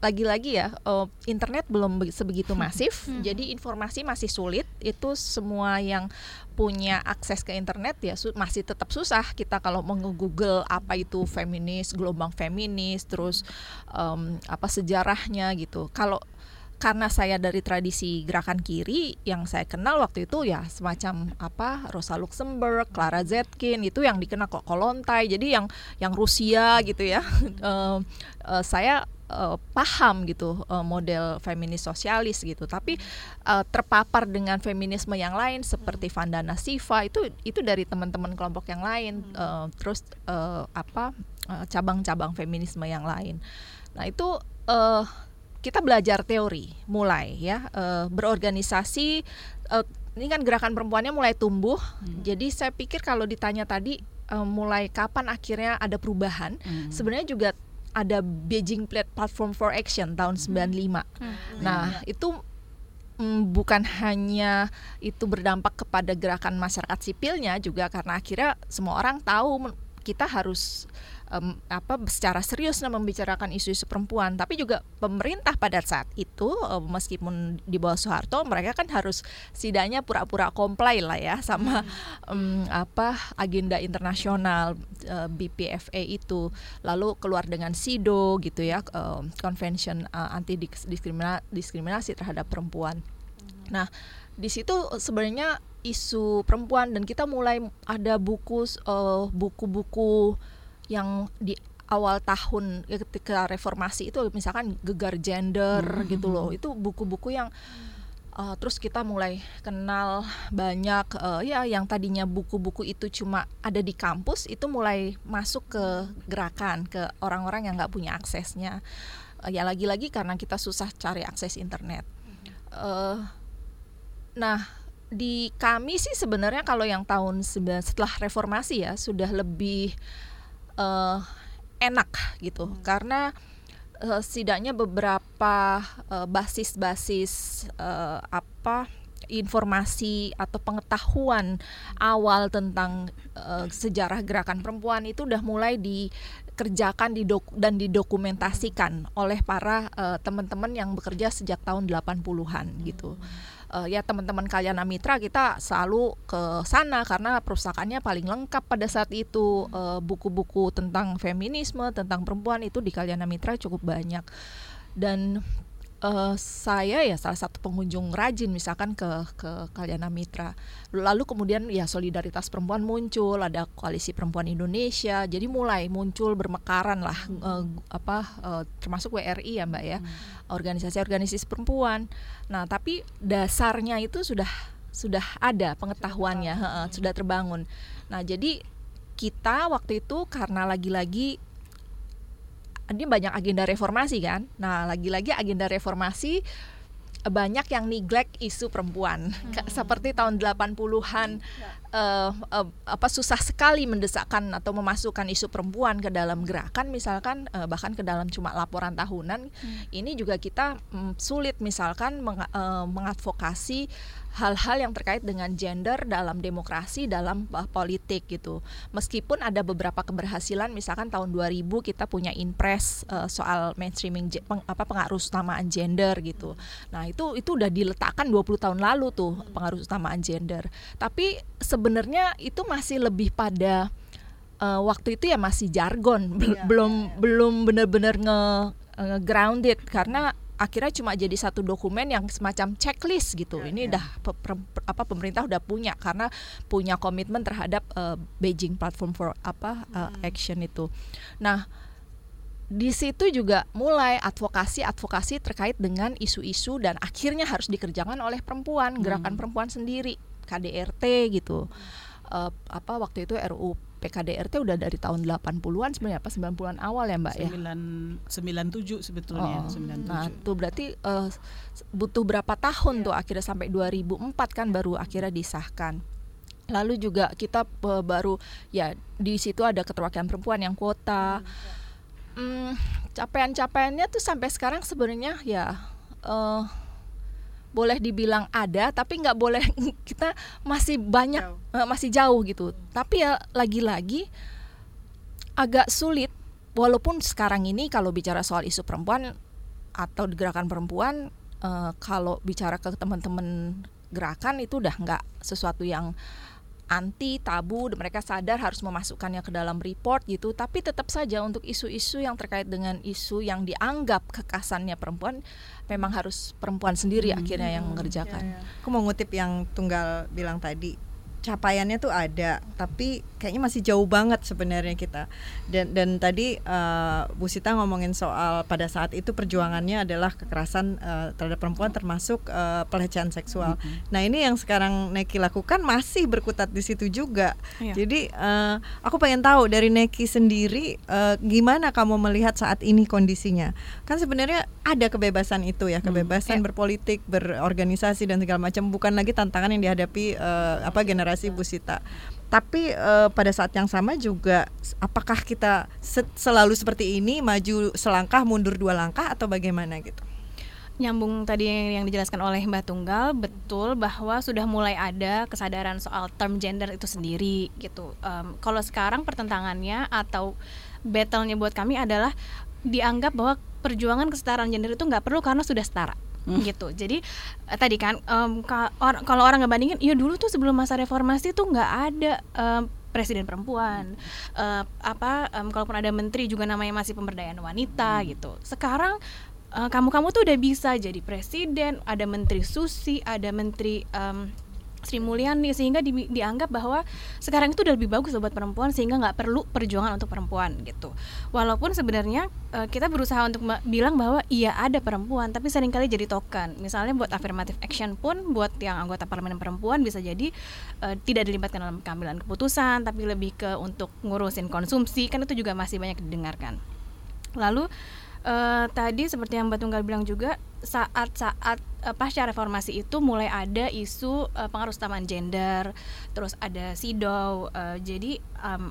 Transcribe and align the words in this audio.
lagi-lagi 0.00 0.56
ya 0.56 0.72
eh, 0.72 1.06
internet 1.28 1.68
belum 1.68 2.00
be- 2.00 2.08
sebegitu 2.08 2.56
masif, 2.56 3.04
jadi 3.26 3.52
informasi 3.52 4.00
masih 4.00 4.32
sulit. 4.32 4.64
Itu 4.80 5.12
semua 5.12 5.76
yang 5.84 6.08
punya 6.56 7.04
akses 7.04 7.44
ke 7.44 7.52
internet 7.52 8.00
ya 8.00 8.16
su- 8.16 8.32
masih 8.32 8.64
tetap 8.64 8.88
susah 8.88 9.36
kita 9.36 9.60
kalau 9.60 9.84
mau 9.84 10.00
apa 10.64 10.96
itu 10.96 11.28
feminis, 11.28 11.92
gelombang 11.92 12.32
feminis, 12.32 13.04
terus 13.04 13.44
em, 13.92 14.40
apa 14.48 14.66
sejarahnya 14.72 15.52
gitu. 15.60 15.92
Kalau 15.92 16.16
karena 16.80 17.12
saya 17.12 17.36
dari 17.36 17.60
tradisi 17.60 18.24
gerakan 18.24 18.56
kiri 18.64 19.12
yang 19.28 19.44
saya 19.44 19.68
kenal 19.68 20.00
waktu 20.00 20.24
itu 20.24 20.48
ya 20.48 20.64
semacam 20.64 21.28
apa 21.36 21.92
Rosa 21.92 22.16
Luxemburg, 22.16 22.88
Clara 22.88 23.20
Zetkin 23.20 23.84
itu 23.84 24.00
yang 24.00 24.16
dikenal 24.16 24.48
kok 24.48 24.64
Kolontai. 24.64 25.28
Jadi 25.28 25.52
yang 25.52 25.68
yang 26.00 26.16
Rusia 26.16 26.80
gitu 26.80 27.04
ya. 27.04 27.20
Eh, 28.40 28.64
saya 28.64 29.04
eh, 29.28 29.56
paham 29.76 30.24
gitu 30.24 30.64
eh, 30.64 30.80
model 30.80 31.36
feminis 31.44 31.84
sosialis 31.84 32.40
gitu. 32.40 32.64
Tapi 32.64 32.96
terpapar 33.68 34.24
dengan 34.24 34.56
feminisme 34.64 35.12
yang 35.12 35.36
lain 35.36 35.60
seperti 35.60 36.08
Vandana 36.08 36.56
Siva 36.56 37.04
itu 37.04 37.28
itu 37.44 37.60
dari 37.60 37.84
teman-teman 37.84 38.32
kelompok 38.32 38.72
yang 38.72 38.80
lain. 38.80 39.20
Terus 39.76 40.08
apa 40.72 41.12
cabang-cabang 41.68 42.32
feminisme 42.32 42.88
yang 42.88 43.04
lain. 43.04 43.44
Nah 43.92 44.08
itu 44.08 44.40
kita 45.60 45.84
belajar 45.84 46.24
teori 46.24 46.72
mulai 46.88 47.36
ya 47.36 47.68
eh, 47.72 48.06
berorganisasi 48.08 49.08
eh, 49.70 49.84
ini 50.18 50.26
kan 50.26 50.42
gerakan 50.42 50.74
perempuannya 50.74 51.14
mulai 51.14 51.38
tumbuh. 51.38 51.78
Jadi 52.26 52.50
saya 52.50 52.74
pikir 52.74 52.98
kalau 53.00 53.24
ditanya 53.28 53.64
tadi 53.68 54.00
eh, 54.02 54.46
mulai 54.46 54.88
kapan 54.90 55.30
akhirnya 55.30 55.76
ada 55.78 55.96
perubahan? 56.00 56.56
Hmm. 56.60 56.88
sebenarnya 56.90 57.26
juga 57.30 57.48
ada 57.94 58.22
Beijing 58.22 58.86
Plat- 58.86 59.10
Platform 59.14 59.50
for 59.54 59.74
Action 59.74 60.14
tahun 60.14 60.38
95 60.38 61.02
nah 61.60 62.00
itu 62.06 62.38
mm, 63.18 63.50
bukan 63.50 63.82
hanya 64.00 64.70
itu 65.02 65.26
berdampak 65.26 65.84
kepada 65.84 66.14
gerakan 66.14 66.56
masyarakat 66.56 66.98
sipilnya 67.02 67.58
juga 67.58 67.90
karena 67.90 68.16
akhirnya 68.16 68.50
semua 68.70 68.98
orang 68.98 69.18
tahu 69.20 69.74
kita 70.00 70.24
harus 70.24 70.88
em, 71.30 71.56
apa 71.70 71.96
secara 72.10 72.42
serius 72.42 72.82
nah, 72.82 72.90
membicarakan 72.90 73.54
isu-isu 73.54 73.86
perempuan. 73.86 74.34
Tapi 74.34 74.58
juga 74.58 74.82
pemerintah 74.98 75.54
pada 75.54 75.78
saat 75.80 76.10
itu 76.18 76.50
em, 76.50 76.84
meskipun 76.90 77.62
di 77.64 77.78
bawah 77.78 77.96
Soeharto 77.96 78.42
mereka 78.44 78.74
kan 78.74 78.90
harus 78.90 79.22
setidaknya 79.54 80.02
pura-pura 80.02 80.50
comply 80.50 81.00
lah 81.00 81.18
ya 81.18 81.36
sama 81.40 81.86
em, 82.26 82.66
apa 82.68 83.14
agenda 83.38 83.78
internasional 83.78 84.74
eh, 85.06 85.28
BPFA 85.30 86.02
itu. 86.02 86.50
Lalu 86.82 87.14
keluar 87.22 87.46
dengan 87.46 87.72
SIDO 87.72 88.36
gitu 88.42 88.66
ya 88.66 88.82
em, 88.90 89.30
Convention 89.38 90.04
eh, 90.10 90.36
anti 90.36 90.58
Dis- 90.60 90.90
diskrimina- 90.90 91.46
diskriminasi 91.54 92.18
terhadap 92.18 92.50
perempuan. 92.50 93.00
Nah, 93.70 93.86
di 94.34 94.50
situ 94.50 94.74
sebenarnya 94.98 95.62
isu 95.80 96.44
perempuan 96.44 96.92
dan 96.92 97.08
kita 97.08 97.24
mulai 97.24 97.64
ada 97.88 98.20
buku 98.20 98.66
eh, 98.66 99.24
buku-buku 99.32 100.36
yang 100.90 101.30
di 101.38 101.54
awal 101.86 102.18
tahun 102.22 102.86
ya, 102.90 102.98
ketika 103.02 103.46
reformasi 103.46 104.10
itu 104.10 104.18
misalkan 104.34 104.74
gegar 104.82 105.14
gender 105.22 105.82
gitu 106.10 106.26
loh. 106.30 106.50
Itu 106.50 106.74
buku-buku 106.74 107.30
yang 107.34 107.48
eh, 108.34 108.54
terus 108.58 108.82
kita 108.82 109.06
mulai 109.06 109.38
kenal 109.62 110.26
banyak 110.50 111.06
eh, 111.14 111.54
ya 111.54 111.62
yang 111.62 111.86
tadinya 111.86 112.26
buku-buku 112.26 112.82
itu 112.90 113.22
cuma 113.22 113.46
ada 113.62 113.78
di 113.78 113.94
kampus 113.94 114.50
itu 114.50 114.66
mulai 114.66 115.14
masuk 115.22 115.70
ke 115.70 115.84
gerakan 116.26 116.90
ke 116.90 117.06
orang-orang 117.22 117.70
yang 117.70 117.78
nggak 117.78 117.94
punya 117.94 118.18
aksesnya. 118.18 118.82
Eh, 119.46 119.54
ya 119.54 119.62
lagi-lagi 119.62 120.10
karena 120.10 120.34
kita 120.34 120.58
susah 120.58 120.90
cari 120.98 121.22
akses 121.22 121.54
internet. 121.54 122.02
Eh, 122.74 123.40
Nah, 124.38 124.62
di 125.10 125.50
kami 125.58 125.98
sih 125.98 126.14
sebenarnya 126.14 126.62
kalau 126.62 126.86
yang 126.86 127.02
tahun 127.02 127.42
setelah 127.42 128.12
reformasi 128.22 128.86
ya 128.86 128.94
sudah 128.94 129.26
lebih 129.34 129.98
eh, 130.76 131.18
enak 131.80 132.10
gitu. 132.44 132.76
Karena 132.84 133.32
eh, 133.98 134.20
setidaknya 134.20 134.76
beberapa 134.76 135.80
eh, 136.10 136.26
basis-basis 136.28 137.66
eh, 137.78 138.20
apa 138.20 139.00
informasi 139.30 140.34
atau 140.34 140.58
pengetahuan 140.58 141.62
awal 142.02 142.50
tentang 142.50 143.08
eh, 143.38 143.66
sejarah 143.70 144.26
gerakan 144.26 144.60
perempuan 144.60 145.06
itu 145.06 145.24
udah 145.24 145.40
mulai 145.40 145.78
dikerjakan 145.78 147.14
didok 147.14 147.46
dan 147.54 147.78
didokumentasikan 147.78 149.14
oleh 149.14 149.38
para 149.46 149.86
eh, 149.94 150.18
teman-teman 150.20 150.74
yang 150.74 150.98
bekerja 150.98 151.30
sejak 151.30 151.62
tahun 151.62 151.86
80-an 151.86 152.66
gitu 152.82 153.14
eh, 153.70 153.96
ya 153.96 154.00
teman-teman 154.02 154.46
Kalyana 154.46 154.82
Mitra 154.82 155.16
kita 155.22 155.62
selalu 155.62 156.18
ke 156.26 156.66
sana 156.66 157.06
karena 157.06 157.38
perpustakaannya 157.40 158.02
paling 158.02 158.26
lengkap 158.26 158.62
pada 158.66 158.86
saat 158.90 159.10
itu. 159.14 159.70
Eh, 159.70 159.98
buku-buku 160.02 160.74
tentang 160.74 161.16
feminisme 161.16 161.84
tentang 161.94 162.26
perempuan 162.26 162.60
itu 162.66 162.82
di 162.82 162.90
Kalyana 162.90 163.24
Mitra 163.24 163.54
cukup 163.56 163.82
banyak. 163.82 164.22
Dan 164.94 165.40
eh, 166.00 166.34
saya 166.40 167.04
ya 167.04 167.16
salah 167.20 167.36
satu 167.36 167.60
pengunjung 167.60 168.12
rajin 168.12 168.48
misalkan 168.50 168.96
ke 168.96 169.06
ke 169.36 169.70
Kalyana 169.76 170.08
Mitra. 170.08 170.56
Lalu 170.90 171.22
kemudian 171.28 171.68
ya 171.68 171.84
solidaritas 171.84 172.48
perempuan 172.48 172.82
muncul 172.82 173.38
ada 173.40 173.68
koalisi 173.76 174.16
perempuan 174.16 174.48
Indonesia. 174.48 175.28
Jadi 175.28 175.46
mulai 175.46 175.86
muncul 175.92 176.32
bermekaran 176.34 177.04
lah 177.04 177.18
eh, 177.28 177.64
apa 177.92 178.18
eh, 178.40 178.62
termasuk 178.80 179.16
WRI 179.20 179.60
ya 179.60 179.64
mbak 179.68 179.84
ya 179.84 179.98
organisasi-organisasi 180.50 181.46
perempuan. 181.46 182.10
Nah, 182.50 182.66
tapi 182.66 183.06
dasarnya 183.22 184.02
itu 184.02 184.26
sudah 184.26 184.48
sudah 184.90 185.22
ada 185.38 185.78
pengetahuannya, 185.78 186.54
heeh, 186.58 186.86
sudah 186.90 187.14
terbangun. 187.14 187.64
Nah, 188.10 188.26
jadi 188.26 188.58
kita 189.14 189.70
waktu 189.70 190.02
itu 190.02 190.26
karena 190.26 190.66
lagi-lagi 190.66 191.38
ini 192.90 193.06
banyak 193.06 193.32
agenda 193.32 193.62
reformasi 193.64 194.18
kan. 194.20 194.50
Nah, 194.58 194.84
lagi-lagi 194.84 195.30
agenda 195.30 195.70
reformasi 195.70 196.42
banyak 197.20 197.68
yang 197.68 197.84
neglect 197.84 198.40
isu 198.40 198.72
perempuan. 198.72 199.28
Ka- 199.52 199.68
Seperti 199.68 200.16
tahun 200.16 200.40
80-an 200.40 201.36
eh, 201.92 202.30
eh, 202.32 202.66
apa 202.88 203.08
susah 203.12 203.36
sekali 203.36 203.84
mendesakkan 203.84 204.48
atau 204.56 204.72
memasukkan 204.72 205.28
isu 205.28 205.52
perempuan 205.52 206.00
ke 206.00 206.08
dalam 206.08 206.48
gerakan 206.48 206.88
misalkan 206.88 207.44
eh, 207.52 207.68
bahkan 207.68 207.92
ke 207.92 208.00
dalam 208.00 208.24
cuma 208.32 208.56
laporan 208.56 208.96
tahunan. 208.96 209.52
Ini 209.92 210.16
juga 210.16 210.40
kita 210.40 210.80
mm, 210.80 211.20
sulit 211.20 211.60
misalkan 211.60 212.24
meng- 212.24 212.40
eh, 212.40 212.84
mengadvokasi 212.88 213.92
hal-hal 214.30 214.78
yang 214.78 214.92
terkait 214.94 215.26
dengan 215.26 215.50
gender 215.58 216.06
dalam 216.06 216.38
demokrasi 216.38 217.10
dalam 217.10 217.50
uh, 217.50 217.66
politik 217.66 218.30
gitu. 218.30 218.62
Meskipun 218.94 219.42
ada 219.42 219.66
beberapa 219.66 220.06
keberhasilan 220.06 220.70
misalkan 220.70 221.10
tahun 221.10 221.34
2000 221.34 221.66
kita 221.66 222.06
punya 222.06 222.30
impres 222.30 223.02
uh, 223.10 223.26
soal 223.26 223.74
mainstreaming 223.74 224.30
peng- 224.46 224.62
apa 224.70 224.86
pengaruh 224.86 225.18
utamaan 225.18 225.66
gender 225.66 226.14
gitu. 226.22 226.54
Nah, 226.94 227.10
itu 227.10 227.34
itu 227.34 227.58
udah 227.58 227.70
diletakkan 227.70 228.30
20 228.30 228.62
tahun 228.62 228.78
lalu 228.78 229.10
tuh 229.10 229.34
pengaruh 229.50 229.82
utamaan 229.82 230.22
gender. 230.22 230.70
Tapi 230.94 231.42
sebenarnya 231.58 232.38
itu 232.38 232.62
masih 232.62 233.02
lebih 233.02 233.34
pada 233.34 233.90
uh, 234.62 234.80
waktu 234.86 235.18
itu 235.18 235.26
ya 235.26 235.38
masih 235.40 235.72
jargon, 235.74 236.38
Bel- 236.38 236.60
belum 236.70 237.18
belum 237.18 237.54
benar-benar 237.66 238.14
nge, 238.14 238.40
nge 238.94 239.18
grounded 239.26 239.78
karena 239.90 240.30
akhirnya 240.60 240.92
cuma 240.92 241.16
jadi 241.16 241.32
satu 241.32 241.64
dokumen 241.64 242.12
yang 242.12 242.28
semacam 242.28 242.76
checklist 242.76 243.32
gitu. 243.32 243.64
Ini 243.64 243.88
udah 243.88 244.04
pe- 244.20 244.36
apa 244.84 245.02
pemerintah 245.08 245.48
udah 245.48 245.56
punya 245.56 245.96
karena 245.96 246.28
punya 246.68 247.00
komitmen 247.00 247.40
terhadap 247.40 247.80
uh, 247.96 248.20
Beijing 248.36 248.76
Platform 248.76 249.16
for 249.16 249.32
apa 249.40 249.88
uh, 249.96 250.12
action 250.20 250.60
itu. 250.60 250.92
Nah, 251.40 251.64
di 252.68 252.92
situ 252.92 253.32
juga 253.32 253.64
mulai 253.72 254.20
advokasi-advokasi 254.20 255.40
terkait 255.40 255.80
dengan 255.80 256.12
isu-isu 256.20 256.76
dan 256.76 257.00
akhirnya 257.00 257.48
harus 257.48 257.66
dikerjakan 257.72 258.20
oleh 258.20 258.44
perempuan, 258.44 259.00
gerakan 259.00 259.34
perempuan 259.34 259.66
sendiri, 259.72 260.14
KDRT 260.46 261.34
gitu. 261.34 261.66
Eh, 262.30 262.50
apa 262.70 262.92
waktu 263.02 263.26
itu 263.26 263.34
RUU 263.34 263.74
PKDRT 264.00 264.56
udah 264.56 264.74
dari 264.74 264.96
tahun 264.96 265.22
80-an 265.22 265.92
sebenarnya 265.92 266.18
apa 266.18 266.32
90-an 266.32 266.80
awal 266.80 267.04
ya, 267.06 267.20
Mbak 267.20 267.36
ya? 267.36 267.48
Sembilan 267.52 267.80
sembilan 268.24 268.66
tujuh 268.72 268.98
sebetulnya 268.98 269.56
Oh, 269.60 269.68
sembilan 269.68 269.98
Nah, 270.02 270.24
tujuh. 270.26 270.42
tuh 270.42 270.54
berarti 270.56 270.84
eh, 270.90 271.28
butuh 271.92 272.24
berapa 272.24 272.54
tahun 272.56 273.04
tuh 273.04 273.12
akhirnya 273.12 273.44
sampai 273.44 273.68
2004 273.68 274.32
kan 274.50 274.72
baru 274.72 274.96
akhirnya 274.96 275.28
disahkan. 275.30 276.00
lalu 276.70 277.02
juga 277.02 277.34
kita 277.34 277.66
uh, 277.66 277.98
baru 277.98 278.38
ya 278.70 278.94
di 279.18 279.34
situ 279.36 279.66
ada 279.66 279.82
keterwakilan 279.82 280.30
perempuan 280.30 280.62
yang 280.62 280.78
kuota 280.78 281.42
hmm, 282.38 282.78
capaian-capaiannya 283.10 284.06
tuh 284.06 284.22
sampai 284.22 284.46
sekarang 284.46 284.78
sebenarnya 284.86 285.34
ya 285.42 285.74
uh, 286.22 286.62
boleh 287.70 288.02
dibilang 288.02 288.50
ada 288.50 288.90
tapi 288.90 289.22
nggak 289.22 289.38
boleh 289.38 289.62
kita 290.08 290.34
masih 290.66 290.98
banyak 290.98 291.42
Jauh. 291.42 291.76
uh, 291.76 291.86
masih 291.86 292.08
jauh 292.10 292.40
gitu 292.42 292.74
tapi 292.90 293.22
ya 293.22 293.38
lagi-lagi 293.54 294.26
agak 295.54 295.86
sulit 295.90 296.30
walaupun 296.74 297.22
sekarang 297.22 297.66
ini 297.66 297.86
kalau 297.86 298.10
bicara 298.10 298.42
soal 298.42 298.66
isu 298.66 298.82
perempuan 298.82 299.34
atau 299.94 300.24
gerakan 300.30 300.66
perempuan 300.70 301.30
uh, 301.62 301.92
kalau 301.98 302.38
bicara 302.42 302.78
ke 302.78 302.94
teman-teman 302.94 303.74
gerakan 304.10 304.58
itu 304.58 304.82
udah 304.82 304.94
nggak 304.98 305.22
sesuatu 305.38 305.86
yang 305.86 306.14
anti 306.90 307.38
tabu 307.38 307.86
mereka 307.94 308.18
sadar 308.18 308.58
harus 308.58 308.82
memasukkannya 308.82 309.46
ke 309.46 309.54
dalam 309.54 309.78
report 309.78 310.26
gitu. 310.26 310.50
Tapi 310.50 310.82
tetap 310.82 311.06
saja 311.08 311.40
untuk 311.46 311.62
isu-isu 311.62 312.18
yang 312.18 312.34
terkait 312.34 312.66
dengan 312.66 312.98
isu 313.06 313.46
yang 313.46 313.62
dianggap 313.62 314.26
kekasannya 314.34 314.98
perempuan 314.98 315.46
memang 315.86 316.10
harus 316.10 316.52
perempuan 316.58 316.98
sendiri 316.98 317.30
akhirnya 317.30 317.78
yang 317.78 317.86
mengerjakan. 317.86 318.58
Aku 318.82 318.90
mau 318.90 319.06
ngutip 319.06 319.30
yang 319.30 319.70
tunggal 319.70 320.26
bilang 320.34 320.58
tadi 320.58 321.09
capaiannya 321.40 321.96
tuh 321.96 322.12
ada 322.12 322.60
tapi 322.76 323.24
kayaknya 323.40 323.60
masih 323.64 323.80
jauh 323.80 324.04
banget 324.04 324.44
sebenarnya 324.44 324.92
kita 324.92 325.24
dan 325.72 325.96
dan 325.96 326.20
tadi 326.20 326.60
uh, 326.60 327.24
Bu 327.40 327.48
Sita 327.48 327.72
ngomongin 327.72 328.12
soal 328.12 328.68
pada 328.68 328.84
saat 328.92 329.16
itu 329.16 329.32
perjuangannya 329.32 330.04
adalah 330.04 330.36
kekerasan 330.36 331.00
uh, 331.00 331.32
terhadap 331.40 331.56
perempuan 331.56 331.88
termasuk 331.88 332.44
uh, 332.52 332.84
pelecehan 332.92 333.32
seksual. 333.32 333.80
Nah 334.12 334.20
ini 334.20 334.44
yang 334.44 334.60
sekarang 334.60 335.16
Neki 335.16 335.40
lakukan 335.40 335.80
masih 335.80 336.28
berkutat 336.28 336.68
di 336.68 336.84
situ 336.84 337.08
juga. 337.08 337.56
Iya. 337.80 338.04
Jadi 338.04 338.28
uh, 338.36 338.76
aku 339.00 339.16
pengen 339.16 339.40
tahu 339.40 339.72
dari 339.72 339.88
Neki 339.88 340.28
sendiri 340.28 341.00
uh, 341.08 341.40
gimana 341.40 341.96
kamu 341.96 342.20
melihat 342.20 342.52
saat 342.60 342.84
ini 342.84 343.08
kondisinya. 343.08 343.72
Kan 344.04 344.20
sebenarnya 344.20 344.68
ada 344.84 345.06
kebebasan 345.08 345.64
itu 345.64 345.88
ya 345.88 346.04
kebebasan 346.04 346.60
Iya. 346.60 346.66
berpolitik 346.66 347.24
berorganisasi 347.30 348.26
dan 348.28 348.42
segala 348.42 348.68
macam 348.68 348.92
bukan 348.92 349.16
lagi 349.16 349.32
tantangan 349.32 349.72
yang 349.72 349.80
dihadapi 349.86 350.36
uh, 350.36 350.84
apa 350.84 351.00
generasi 351.06 351.29
Bu 351.52 351.62
Sita. 351.62 352.02
Tapi 352.50 352.90
uh, 352.98 353.30
pada 353.30 353.54
saat 353.54 353.70
yang 353.78 353.86
sama 353.86 354.18
juga 354.18 354.66
apakah 354.98 355.38
kita 355.46 355.86
se- 356.02 356.26
selalu 356.34 356.74
seperti 356.74 357.22
ini 357.22 357.38
maju 357.38 357.94
selangkah 357.94 358.42
mundur 358.42 358.74
dua 358.74 358.90
langkah 358.90 359.30
atau 359.30 359.46
bagaimana 359.46 360.02
gitu? 360.02 360.22
nyambung 361.00 361.48
tadi 361.48 361.64
yang 361.96 362.04
dijelaskan 362.04 362.44
oleh 362.44 362.60
Mbak 362.68 362.92
Tunggal 362.92 363.32
betul 363.32 363.96
bahwa 363.96 364.36
sudah 364.44 364.68
mulai 364.68 364.92
ada 364.92 365.48
kesadaran 365.48 365.96
soal 365.96 366.28
term 366.36 366.60
gender 366.60 366.92
itu 366.92 367.08
sendiri 367.08 367.72
gitu. 367.80 368.12
Em, 368.20 368.52
kalau 368.60 368.84
sekarang 368.84 369.24
pertentangannya 369.24 370.04
atau 370.12 370.52
battle-nya 371.00 371.56
buat 371.56 371.72
kami 371.72 371.96
adalah 371.96 372.36
dianggap 372.84 373.32
bahwa 373.32 373.56
perjuangan 373.80 374.28
kesetaraan 374.28 374.68
gender 374.68 374.92
itu 374.92 375.00
nggak 375.00 375.24
perlu 375.24 375.40
karena 375.40 375.64
sudah 375.64 375.80
setara 375.80 376.12
gitu. 376.64 376.90
Jadi 376.90 377.20
eh, 377.68 377.78
tadi 377.78 377.96
kan 378.00 378.16
or- 379.00 379.22
kalau 379.28 379.42
orang 379.44 379.60
ngebandingin, 379.64 379.98
ya 380.00 380.16
dulu 380.16 380.36
tuh 380.36 380.48
sebelum 380.48 380.72
masa 380.72 380.96
reformasi 380.96 381.52
tuh 381.52 381.68
nggak 381.68 381.90
ada 382.10 382.32
em, 382.56 382.82
presiden 383.10 383.42
perempuan, 383.42 384.14
Eh, 384.54 384.82
apa 385.02 385.50
em, 385.50 385.68
kalaupun 385.68 385.98
ada 385.98 386.10
menteri 386.14 386.46
juga 386.46 386.62
namanya 386.64 387.02
masih 387.02 387.18
pemberdayaan 387.18 387.58
wanita 387.58 388.22
gitu. 388.24 388.54
Sekarang 388.62 389.18
eh, 389.74 389.88
kamu-kamu 389.90 390.30
tuh 390.30 390.42
udah 390.46 390.58
bisa 390.58 390.94
jadi 390.96 391.20
presiden, 391.20 391.98
ada 392.06 392.24
menteri 392.26 392.62
susi, 392.62 393.18
ada 393.22 393.50
menteri 393.50 394.06
em, 394.10 394.50
Sri 395.02 395.18
Mulyani 395.18 395.72
sehingga 395.72 396.04
di- 396.04 396.28
dianggap 396.28 396.68
bahwa 396.68 397.02
sekarang 397.40 397.72
itu 397.72 397.80
udah 397.84 397.94
lebih 397.96 398.08
bagus 398.12 398.36
buat 398.36 398.52
perempuan 398.52 398.92
sehingga 398.92 399.16
nggak 399.16 399.36
perlu 399.36 399.64
perjuangan 399.68 400.16
untuk 400.16 400.28
perempuan 400.28 400.76
gitu. 400.84 401.12
Walaupun 401.50 401.96
sebenarnya 401.96 402.48
eh, 402.72 402.86
kita 402.88 403.08
berusaha 403.08 403.40
untuk 403.48 403.64
bilang 403.88 404.16
bahwa 404.20 404.44
iya 404.52 404.76
ada 404.76 405.00
perempuan 405.00 405.50
tapi 405.50 405.72
sering 405.72 405.92
kali 405.92 406.06
jadi 406.08 406.28
token. 406.28 406.80
Misalnya 406.80 407.16
buat 407.16 407.30
affirmative 407.32 407.76
action 407.80 408.16
pun 408.16 408.52
buat 408.52 408.72
yang 408.80 409.00
anggota 409.00 409.24
parlemen 409.24 409.56
perempuan 409.56 410.04
bisa 410.04 410.20
jadi 410.20 410.52
eh, 411.04 411.14
tidak 411.24 411.48
dilibatkan 411.48 411.80
dalam 411.80 411.98
pengambilan 412.04 412.40
keputusan 412.44 413.04
tapi 413.04 413.24
lebih 413.24 413.56
ke 413.56 413.70
untuk 413.76 414.12
ngurusin 414.22 414.68
konsumsi 414.68 415.26
kan 415.32 415.42
itu 415.44 415.56
juga 415.56 415.72
masih 415.72 415.96
banyak 415.96 416.20
didengarkan. 416.20 416.76
Lalu 417.58 417.90
eh, 418.44 418.86
tadi 418.90 419.28
seperti 419.28 419.60
yang 419.60 419.68
Mbak 419.68 419.80
Tunggal 419.80 420.02
bilang 420.02 420.24
juga 420.24 420.56
saat-saat 420.80 421.78
eh, 421.80 422.14
pasca 422.16 422.48
reformasi 422.48 423.04
itu 423.04 423.20
mulai 423.20 423.48
ada 423.52 423.92
isu 423.92 424.48
eh, 424.56 424.68
pengaruh 424.72 424.96
utamaan 424.96 425.28
gender, 425.28 425.92
terus 426.32 426.56
ada 426.60 426.96
sido. 426.96 427.68
eh, 427.72 428.00
jadi 428.00 428.40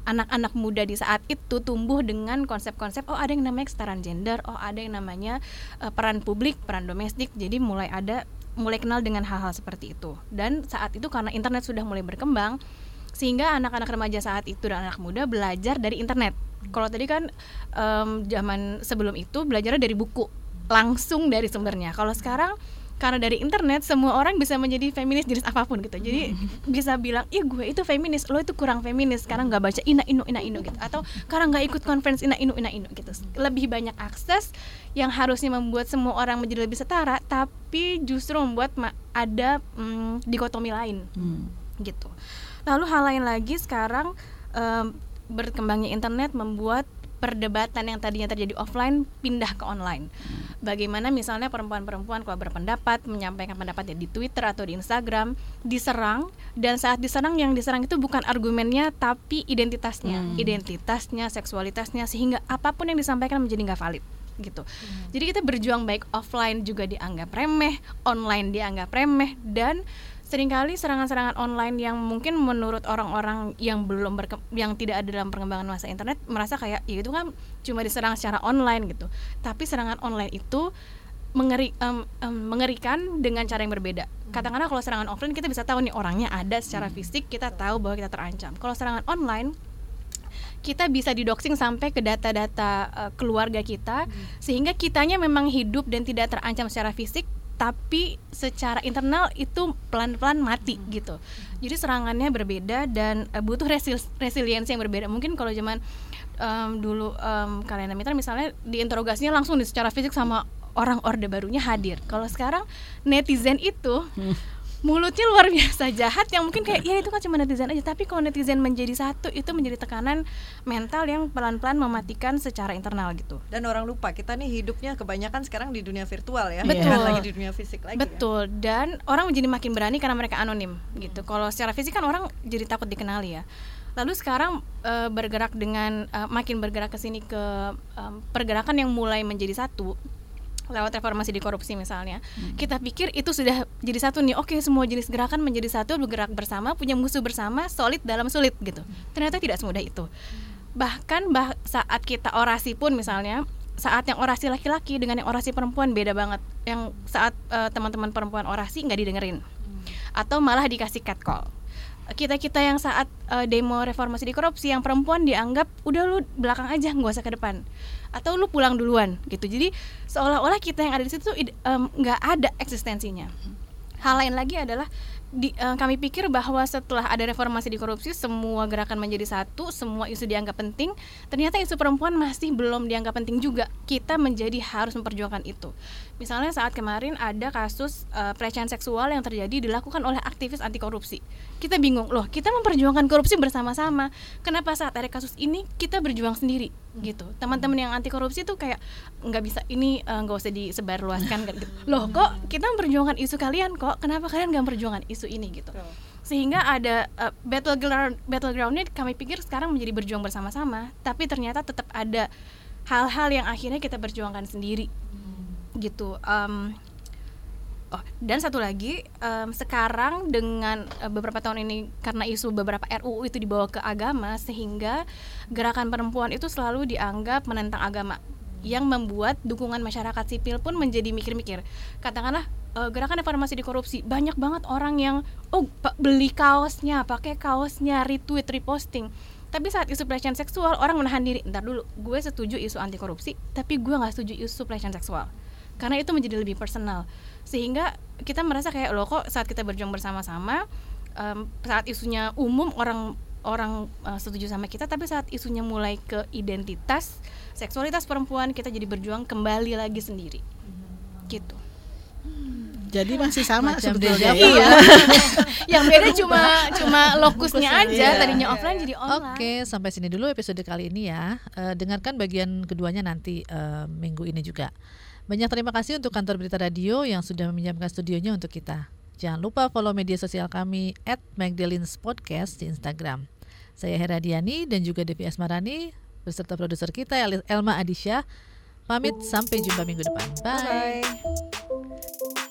anak-anak 0.06 0.54
muda 0.58 0.82
di 0.86 0.98
saat 0.98 1.22
itu 1.30 1.62
tumbuh 1.62 2.02
dengan 2.02 2.50
konsep-konsep 2.50 3.06
oh 3.06 3.18
ada 3.18 3.30
yang 3.34 3.46
namanya 3.46 3.70
kesetaraan 3.70 4.02
gender, 4.02 4.42
oh 4.46 4.58
ada 4.58 4.82
yang 4.82 4.98
namanya 4.98 5.42
eh, 5.82 5.92
peran 5.94 6.22
publik, 6.22 6.58
peran 6.66 6.86
domestik. 6.86 7.34
Jadi 7.38 7.58
mulai 7.58 7.90
ada 7.90 8.26
mulai 8.58 8.82
kenal 8.82 9.00
dengan 9.00 9.24
hal-hal 9.24 9.54
seperti 9.56 9.96
itu. 9.96 10.20
Dan 10.30 10.66
saat 10.68 10.92
itu 10.94 11.08
karena 11.08 11.32
internet 11.32 11.64
sudah 11.64 11.86
mulai 11.86 12.04
berkembang 12.04 12.60
sehingga 13.10 13.58
anak-anak 13.58 13.90
remaja 13.90 14.20
saat 14.22 14.46
itu 14.46 14.70
dan 14.70 14.86
anak 14.86 15.02
muda 15.02 15.26
belajar 15.26 15.82
dari 15.82 15.98
internet. 15.98 16.38
Kalau 16.70 16.88
tadi 16.92 17.06
kan 17.10 17.32
em, 17.74 18.10
zaman 18.28 18.84
sebelum 18.84 19.16
itu 19.16 19.48
belajarnya 19.48 19.82
dari 19.82 19.96
buku 19.96 20.28
langsung 20.70 21.32
dari 21.34 21.50
sumbernya. 21.50 21.96
Kalau 21.98 22.14
sekarang 22.14 22.54
karena 23.00 23.16
dari 23.16 23.40
internet 23.40 23.88
semua 23.88 24.20
orang 24.20 24.36
bisa 24.36 24.60
menjadi 24.60 24.92
feminis 24.92 25.24
jenis 25.24 25.48
apa 25.48 25.64
pun 25.64 25.80
gitu. 25.80 25.96
Jadi 25.98 26.36
bisa 26.76 27.00
bilang, 27.00 27.24
"Ih, 27.32 27.48
gue 27.48 27.72
itu 27.72 27.82
feminis, 27.88 28.28
lo 28.28 28.44
itu 28.44 28.52
kurang 28.52 28.84
feminis 28.84 29.24
karena 29.24 29.48
nggak 29.48 29.64
baca 29.64 29.82
ina 29.88 30.04
inu 30.04 30.28
ina 30.28 30.44
inu 30.44 30.60
gitu." 30.60 30.76
Atau 30.84 31.08
karena 31.32 31.48
nggak 31.48 31.64
ikut 31.74 31.82
conference 31.88 32.22
ina 32.22 32.36
inu 32.36 32.54
ina 32.60 32.68
inu 32.70 32.92
gitu. 32.92 33.10
Lebih 33.40 33.72
banyak 33.72 33.96
akses 33.96 34.52
yang 34.94 35.10
harusnya 35.10 35.48
membuat 35.50 35.88
semua 35.88 36.20
orang 36.20 36.44
menjadi 36.44 36.68
lebih 36.68 36.76
setara, 36.76 37.24
tapi 37.32 38.04
justru 38.04 38.36
membuat 38.36 38.76
ada 39.16 39.64
mm, 39.80 40.28
dikotomi 40.28 40.76
lain 40.76 41.08
gitu. 41.80 42.12
Lalu 42.68 42.84
hal 42.92 43.02
lain 43.08 43.24
lagi 43.24 43.56
sekarang 43.56 44.12
em, 44.52 44.92
berkembangnya 45.30 45.94
internet 45.94 46.34
membuat 46.34 46.90
perdebatan 47.20 47.92
yang 47.92 48.00
tadinya 48.00 48.32
terjadi 48.32 48.56
offline 48.56 49.04
pindah 49.20 49.60
ke 49.60 49.64
online. 49.68 50.08
Bagaimana 50.64 51.12
misalnya 51.12 51.52
perempuan-perempuan 51.52 52.24
kalau 52.24 52.40
berpendapat 52.40 53.04
menyampaikan 53.06 53.60
pendapatnya 53.60 53.96
di 53.96 54.08
Twitter 54.08 54.44
atau 54.48 54.64
di 54.64 54.80
Instagram 54.80 55.36
diserang 55.62 56.32
dan 56.56 56.80
saat 56.80 57.04
diserang 57.04 57.36
yang 57.36 57.52
diserang 57.52 57.84
itu 57.84 58.00
bukan 58.00 58.24
argumennya 58.24 58.96
tapi 58.96 59.44
identitasnya, 59.46 60.24
identitasnya, 60.40 61.28
seksualitasnya 61.28 62.08
sehingga 62.08 62.40
apa 62.48 62.72
pun 62.72 62.88
yang 62.88 63.00
disampaikan 63.00 63.44
menjadi 63.44 63.72
nggak 63.72 63.80
valid 63.80 64.04
gitu. 64.40 64.64
Jadi 65.12 65.24
kita 65.36 65.44
berjuang 65.44 65.84
baik 65.84 66.08
offline 66.16 66.64
juga 66.64 66.88
dianggap 66.88 67.28
remeh, 67.36 67.76
online 68.08 68.56
dianggap 68.56 68.88
remeh 68.88 69.36
dan 69.44 69.84
sering 70.30 70.46
kali 70.46 70.78
serangan-serangan 70.78 71.42
online 71.42 71.82
yang 71.82 71.98
mungkin 71.98 72.38
menurut 72.38 72.86
orang-orang 72.86 73.58
yang 73.58 73.90
belum 73.90 74.14
berke- 74.14 74.46
yang 74.54 74.78
tidak 74.78 75.02
ada 75.02 75.10
dalam 75.10 75.34
perkembangan 75.34 75.66
masa 75.66 75.90
internet 75.90 76.22
merasa 76.30 76.54
kayak 76.54 76.86
ya 76.86 77.02
itu 77.02 77.10
kan 77.10 77.34
cuma 77.66 77.82
diserang 77.82 78.14
secara 78.14 78.38
online 78.46 78.94
gitu. 78.94 79.10
Tapi 79.42 79.66
serangan 79.66 79.98
online 80.06 80.30
itu 80.30 80.70
mengeri 81.34 81.74
em, 81.82 82.06
em, 82.22 82.36
mengerikan 82.46 83.26
dengan 83.26 83.50
cara 83.50 83.66
yang 83.66 83.74
berbeda. 83.74 84.06
Katakanlah 84.30 84.70
kalau 84.70 84.82
serangan 84.86 85.10
offline 85.10 85.34
kita 85.34 85.50
bisa 85.50 85.66
tahu 85.66 85.82
nih 85.82 85.94
orangnya 85.98 86.30
ada 86.30 86.62
secara 86.62 86.94
fisik, 86.94 87.26
kita 87.26 87.50
tahu 87.50 87.82
bahwa 87.82 87.98
kita 87.98 88.14
terancam. 88.14 88.54
Kalau 88.54 88.78
serangan 88.78 89.02
online 89.10 89.58
kita 90.62 90.86
bisa 90.94 91.16
didoxing 91.16 91.58
sampai 91.58 91.90
ke 91.90 92.06
data-data 92.06 92.72
uh, 92.94 93.12
keluarga 93.18 93.66
kita 93.66 94.06
sehingga 94.38 94.78
kitanya 94.78 95.18
memang 95.18 95.50
hidup 95.50 95.90
dan 95.90 96.06
tidak 96.06 96.30
terancam 96.38 96.70
secara 96.70 96.94
fisik 96.94 97.26
tapi 97.60 98.16
secara 98.32 98.80
internal 98.88 99.28
itu 99.36 99.76
pelan-pelan 99.92 100.40
mati 100.40 100.80
gitu. 100.88 101.20
Jadi 101.60 101.76
serangannya 101.76 102.32
berbeda 102.32 102.88
dan 102.88 103.28
uh, 103.36 103.44
butuh 103.44 103.68
resil 103.68 104.00
resiliensi 104.16 104.72
yang 104.72 104.80
berbeda. 104.80 105.12
Mungkin 105.12 105.36
kalau 105.36 105.52
zaman 105.52 105.84
um, 106.40 106.80
dulu 106.80 107.12
um, 107.20 107.60
kalian 107.68 107.92
mitra 108.00 108.16
misalnya 108.16 108.56
diinterogasinya 108.64 109.36
langsung 109.36 109.60
nih 109.60 109.68
secara 109.68 109.92
fisik 109.92 110.16
sama 110.16 110.48
orang 110.80 111.04
orde 111.04 111.28
barunya 111.28 111.60
hadir. 111.60 112.00
Kalau 112.08 112.24
sekarang 112.32 112.64
netizen 113.04 113.60
itu 113.60 114.08
mulutnya 114.80 115.28
luar 115.28 115.52
biasa 115.52 115.92
jahat 115.92 116.32
yang 116.32 116.48
mungkin 116.48 116.64
kayak 116.64 116.88
ya 116.88 116.96
itu 117.04 117.12
kan 117.12 117.20
cuma 117.20 117.36
netizen 117.36 117.68
aja 117.68 117.84
tapi 117.84 118.08
kalau 118.08 118.24
netizen 118.24 118.64
menjadi 118.64 118.96
satu 118.96 119.28
itu 119.28 119.52
menjadi 119.52 119.76
tekanan 119.76 120.24
mental 120.64 121.04
yang 121.04 121.28
pelan-pelan 121.28 121.76
mematikan 121.76 122.40
secara 122.40 122.72
internal 122.72 123.12
gitu 123.12 123.44
Dan 123.52 123.68
orang 123.68 123.84
lupa 123.84 124.16
kita 124.16 124.40
nih 124.40 124.48
hidupnya 124.48 124.96
kebanyakan 124.96 125.44
sekarang 125.44 125.76
di 125.76 125.84
dunia 125.84 126.08
virtual 126.08 126.48
ya, 126.56 126.64
Betul. 126.64 126.88
bukan 126.88 127.02
lagi 127.12 127.22
di 127.28 127.32
dunia 127.36 127.52
fisik 127.52 127.84
lagi. 127.84 128.00
ya. 128.00 128.08
betul 128.08 128.48
dan 128.64 129.04
orang 129.04 129.28
menjadi 129.28 129.48
makin 129.52 129.72
berani 129.76 129.98
karena 130.00 130.16
mereka 130.16 130.40
anonim 130.40 130.80
gitu 130.96 131.28
kalau 131.28 131.52
secara 131.52 131.76
fisik 131.76 131.92
kan 131.92 132.08
orang 132.08 132.32
jadi 132.48 132.64
takut 132.64 132.88
dikenali 132.88 133.36
ya 133.36 133.44
lalu 134.00 134.16
sekarang 134.16 134.64
eh, 134.88 135.12
bergerak 135.12 135.52
dengan 135.52 136.08
eh, 136.08 136.28
makin 136.32 136.64
bergerak 136.64 136.88
ke 136.88 136.96
sini 136.96 137.20
ke 137.20 137.44
em, 138.00 138.24
pergerakan 138.32 138.80
yang 138.80 138.88
mulai 138.88 139.28
menjadi 139.28 139.68
satu 139.68 140.00
lewat 140.70 141.02
reformasi 141.02 141.34
di 141.34 141.42
korupsi 141.42 141.74
misalnya 141.74 142.22
kita 142.56 142.78
pikir 142.78 143.10
itu 143.18 143.34
sudah 143.34 143.66
jadi 143.82 144.00
satu 144.00 144.22
nih 144.22 144.38
oke 144.38 144.54
semua 144.62 144.86
jenis 144.86 145.10
gerakan 145.10 145.42
menjadi 145.42 145.82
satu 145.82 145.98
bergerak 145.98 146.32
bersama 146.34 146.74
punya 146.74 146.98
musuh 146.98 147.22
bersama 147.22 147.70
solid 147.70 148.02
dalam 148.02 148.30
sulit 148.30 148.58
gitu. 148.62 148.82
Ternyata 149.14 149.38
tidak 149.38 149.62
semudah 149.62 149.84
itu. 149.84 150.10
Bahkan 150.74 151.30
bah 151.30 151.54
saat 151.66 152.02
kita 152.02 152.34
orasi 152.34 152.74
pun 152.74 152.98
misalnya 152.98 153.46
saat 153.80 154.10
yang 154.12 154.20
orasi 154.20 154.52
laki-laki 154.52 155.00
dengan 155.00 155.24
yang 155.24 155.30
orasi 155.30 155.54
perempuan 155.54 155.94
beda 155.94 156.18
banget. 156.18 156.42
Yang 156.66 156.96
saat 157.06 157.34
eh, 157.54 157.70
teman-teman 157.70 158.10
perempuan 158.10 158.50
orasi 158.50 158.82
nggak 158.84 159.00
didengerin. 159.00 159.38
Atau 160.12 160.42
malah 160.42 160.66
dikasih 160.66 161.06
catcall 161.06 161.59
kita 162.16 162.42
kita 162.42 162.60
yang 162.62 162.78
saat 162.82 163.06
eh, 163.30 163.46
demo 163.46 163.82
reformasi 163.82 164.26
di 164.26 164.34
korupsi 164.34 164.72
yang 164.74 164.82
perempuan 164.86 165.26
dianggap 165.26 165.70
udah 165.86 166.04
lu 166.06 166.18
belakang 166.38 166.70
aja 166.70 166.94
nggak 166.94 167.14
usah 167.20 167.26
ke 167.26 167.34
depan. 167.36 167.62
Atau 168.10 168.38
lu 168.38 168.50
pulang 168.50 168.78
duluan 168.78 169.22
gitu. 169.30 169.46
Jadi 169.46 169.70
seolah-olah 170.10 170.58
kita 170.58 170.82
yang 170.86 170.94
ada 170.98 171.06
di 171.06 171.12
situ 171.12 171.30
nggak 171.66 172.20
ada 172.22 172.50
eksistensinya. 172.58 173.30
Hal 174.00 174.16
lain 174.16 174.34
lagi 174.34 174.56
adalah 174.56 174.88
di, 175.30 175.54
eh, 175.54 175.76
kami 175.78 176.02
pikir 176.02 176.26
bahwa 176.28 176.66
setelah 176.66 177.06
ada 177.06 177.22
reformasi 177.30 177.70
di 177.70 177.78
korupsi 177.78 178.18
semua 178.18 178.66
gerakan 178.66 178.98
menjadi 178.98 179.30
satu 179.30 179.70
semua 179.70 180.10
isu 180.10 180.26
dianggap 180.26 180.58
penting 180.58 180.90
ternyata 181.30 181.62
isu 181.62 181.78
perempuan 181.78 182.18
masih 182.18 182.50
belum 182.54 182.90
dianggap 182.90 183.14
penting 183.18 183.38
juga. 183.38 183.70
Kita 183.86 184.18
menjadi 184.18 184.58
harus 184.62 184.98
memperjuangkan 184.98 185.46
itu. 185.46 185.70
Misalnya 186.18 186.50
saat 186.50 186.74
kemarin 186.74 187.14
ada 187.22 187.54
kasus 187.54 188.10
eh, 188.14 188.34
pelecehan 188.34 188.68
seksual 188.68 189.14
yang 189.14 189.22
terjadi 189.22 189.70
dilakukan 189.70 190.02
oleh 190.02 190.18
aktivis 190.22 190.60
anti 190.60 190.82
korupsi 190.82 191.22
kita 191.60 191.76
bingung 191.76 192.08
loh 192.08 192.26
kita 192.32 192.50
memperjuangkan 192.56 193.06
korupsi 193.12 193.36
bersama-sama. 193.36 194.10
Kenapa 194.42 194.72
saat 194.74 194.96
ada 194.96 195.12
kasus 195.12 195.36
ini 195.36 195.68
kita 195.76 196.00
berjuang 196.00 196.34
sendiri 196.34 196.72
gitu. 197.02 197.26
Teman-teman 197.38 197.78
yang 197.78 197.92
anti 197.92 198.12
korupsi 198.12 198.44
tuh 198.44 198.56
kayak 198.56 198.80
nggak 199.24 199.44
bisa 199.44 199.60
ini 199.72 200.04
eh, 200.04 200.20
nggak 200.24 200.38
usah 200.38 200.52
disebarluaskan 200.54 201.40
gitu. 201.50 201.68
loh 201.92 202.08
kok 202.12 202.50
kita 202.52 202.66
memperjuangkan 202.76 203.18
isu 203.20 203.36
kalian 203.40 203.76
kok? 203.76 204.00
Kenapa 204.04 204.28
kalian 204.32 204.52
nggak 204.52 204.64
memperjuangkan 204.68 205.04
isu 205.08 205.28
ini 205.28 205.50
gitu? 205.52 205.72
Sehingga 206.22 206.62
ada 206.62 207.10
uh, 207.18 207.34
battleground 207.42 208.22
battlegroundnya 208.30 208.86
kami 208.92 209.18
pikir 209.18 209.42
sekarang 209.42 209.74
menjadi 209.74 209.96
berjuang 209.96 210.22
bersama-sama 210.22 210.94
tapi 211.02 211.26
ternyata 211.26 211.66
tetap 211.66 211.90
ada 211.90 212.30
hal-hal 212.86 213.30
yang 213.34 213.46
akhirnya 213.50 213.82
kita 213.82 213.98
perjuangkan 213.98 214.46
sendiri. 214.46 214.90
Gitu 215.80 216.20
Em, 216.26 216.76
oh 217.90 218.02
dan 218.22 218.38
satu 218.38 218.62
lagi 218.62 219.02
em, 219.22 219.50
sekarang 219.50 220.30
dengan 220.30 220.86
eh, 221.02 221.10
beberapa 221.10 221.42
tahun 221.42 221.66
ini 221.66 221.90
karena 222.06 222.26
isu 222.30 222.54
beberapa 222.54 222.86
RUU 222.86 223.26
itu 223.26 223.42
dibawa 223.42 223.66
ke 223.66 223.82
agama 223.82 224.38
sehingga 224.38 225.10
gerakan 225.50 225.90
perempuan 225.90 226.30
itu 226.30 226.46
selalu 226.46 226.86
dianggap 226.86 227.50
menentang 227.50 227.82
agama 227.82 228.22
yang 228.62 228.86
membuat 228.86 229.40
dukungan 229.48 229.80
masyarakat 229.80 230.26
sipil 230.28 230.60
pun 230.60 230.76
menjadi 230.76 231.16
mikir-mikir. 231.16 231.64
Katakanlah 232.04 232.46
eh, 232.76 232.90
gerakan 232.92 233.24
reformasi 233.24 233.56
di 233.56 233.64
korupsi 233.64 233.98
banyak 234.04 234.36
banget 234.36 234.68
orang 234.68 235.00
yang 235.00 235.18
oh 235.50 235.66
beli 235.98 236.30
kaosnya 236.30 237.08
pakai 237.08 237.40
kaosnya 237.40 238.06
retweet 238.06 238.48
reposting. 238.52 239.10
Tapi 239.50 239.74
saat 239.74 239.90
isu 239.90 240.06
pelecehan 240.06 240.38
seksual 240.38 240.78
orang 240.78 241.02
menahan 241.02 241.26
diri 241.26 241.42
ntar 241.42 241.66
dulu 241.66 241.82
gue 241.98 242.20
setuju 242.22 242.54
isu 242.62 242.78
anti 242.78 243.02
korupsi 243.02 243.34
tapi 243.58 243.82
gue 243.82 243.98
nggak 243.98 244.14
setuju 244.14 244.38
isu 244.46 244.70
pelecehan 244.70 244.94
seksual. 244.94 245.26
Karena 245.80 245.96
itu 245.96 246.12
menjadi 246.12 246.38
lebih 246.38 246.60
personal 246.60 247.08
sehingga 247.44 247.96
kita 248.24 248.44
merasa 248.44 248.70
kayak 248.70 248.92
loh 248.92 249.08
kok 249.08 249.28
saat 249.32 249.48
kita 249.48 249.64
berjuang 249.64 249.92
bersama-sama 249.92 250.68
em, 251.16 251.48
saat 251.64 251.88
isunya 251.88 252.36
umum 252.36 252.72
orang 252.76 253.16
orang 253.48 253.88
eh, 254.04 254.20
setuju 254.20 254.52
sama 254.52 254.68
kita 254.68 254.86
tapi 254.86 255.08
saat 255.08 255.28
isunya 255.32 255.64
mulai 255.64 255.96
ke 256.00 256.28
identitas 256.36 257.20
seksualitas 257.56 258.04
perempuan 258.04 258.52
kita 258.52 258.68
jadi 258.68 258.84
berjuang 258.88 259.24
kembali 259.24 259.80
lagi 259.80 260.04
sendiri 260.04 260.42
gitu 261.30 261.56
Jadi 262.90 263.22
masih 263.22 263.46
sama 263.46 263.78
Macam 263.78 263.86
sebetulnya. 263.94 264.34
Iya. 264.34 264.66
yang 265.78 265.86
beda 265.86 266.10
cuma 266.18 266.42
cuma 266.74 267.02
lokusnya 267.22 267.86
aja 267.86 268.18
iya. 268.18 268.18
tadinya 268.18 268.50
offline 268.50 268.82
jadi 268.82 268.98
online 268.98 269.38
Oke, 269.38 269.52
sampai 269.62 269.94
sini 269.94 270.10
dulu 270.10 270.26
episode 270.26 270.58
kali 270.66 270.90
ini 270.90 271.06
ya. 271.14 271.38
Eh, 271.54 271.78
dengarkan 271.78 272.18
bagian 272.18 272.66
keduanya 272.66 273.06
nanti 273.06 273.46
eh, 273.46 273.86
minggu 273.86 274.26
ini 274.26 274.42
juga. 274.42 274.74
Banyak 275.30 275.46
terima 275.46 275.70
kasih 275.70 276.02
untuk 276.02 276.10
kantor 276.10 276.42
berita 276.42 276.58
radio 276.58 277.06
yang 277.06 277.22
sudah 277.22 277.54
meminjamkan 277.54 277.86
studionya 277.86 278.34
untuk 278.34 278.50
kita. 278.50 278.90
Jangan 279.22 279.38
lupa 279.38 279.70
follow 279.70 279.94
media 279.94 280.18
sosial 280.18 280.50
kami 280.50 280.98
at 281.06 281.22
Magdalene's 281.38 282.02
Podcast 282.02 282.58
di 282.58 282.66
Instagram. 282.66 283.30
Saya 283.78 283.94
Hera 284.02 284.18
Diani 284.18 284.66
dan 284.66 284.82
juga 284.82 285.06
Devi 285.06 285.30
Asmarani 285.30 285.94
beserta 286.26 286.58
produser 286.58 286.90
kita 286.90 287.14
El- 287.14 287.46
Elma 287.46 287.78
Adisha. 287.78 288.26
Pamit 288.90 289.14
sampai 289.22 289.62
jumpa 289.62 289.86
minggu 289.86 290.02
depan. 290.02 290.28
Bye. 290.42 291.06
Bye. 291.06 292.49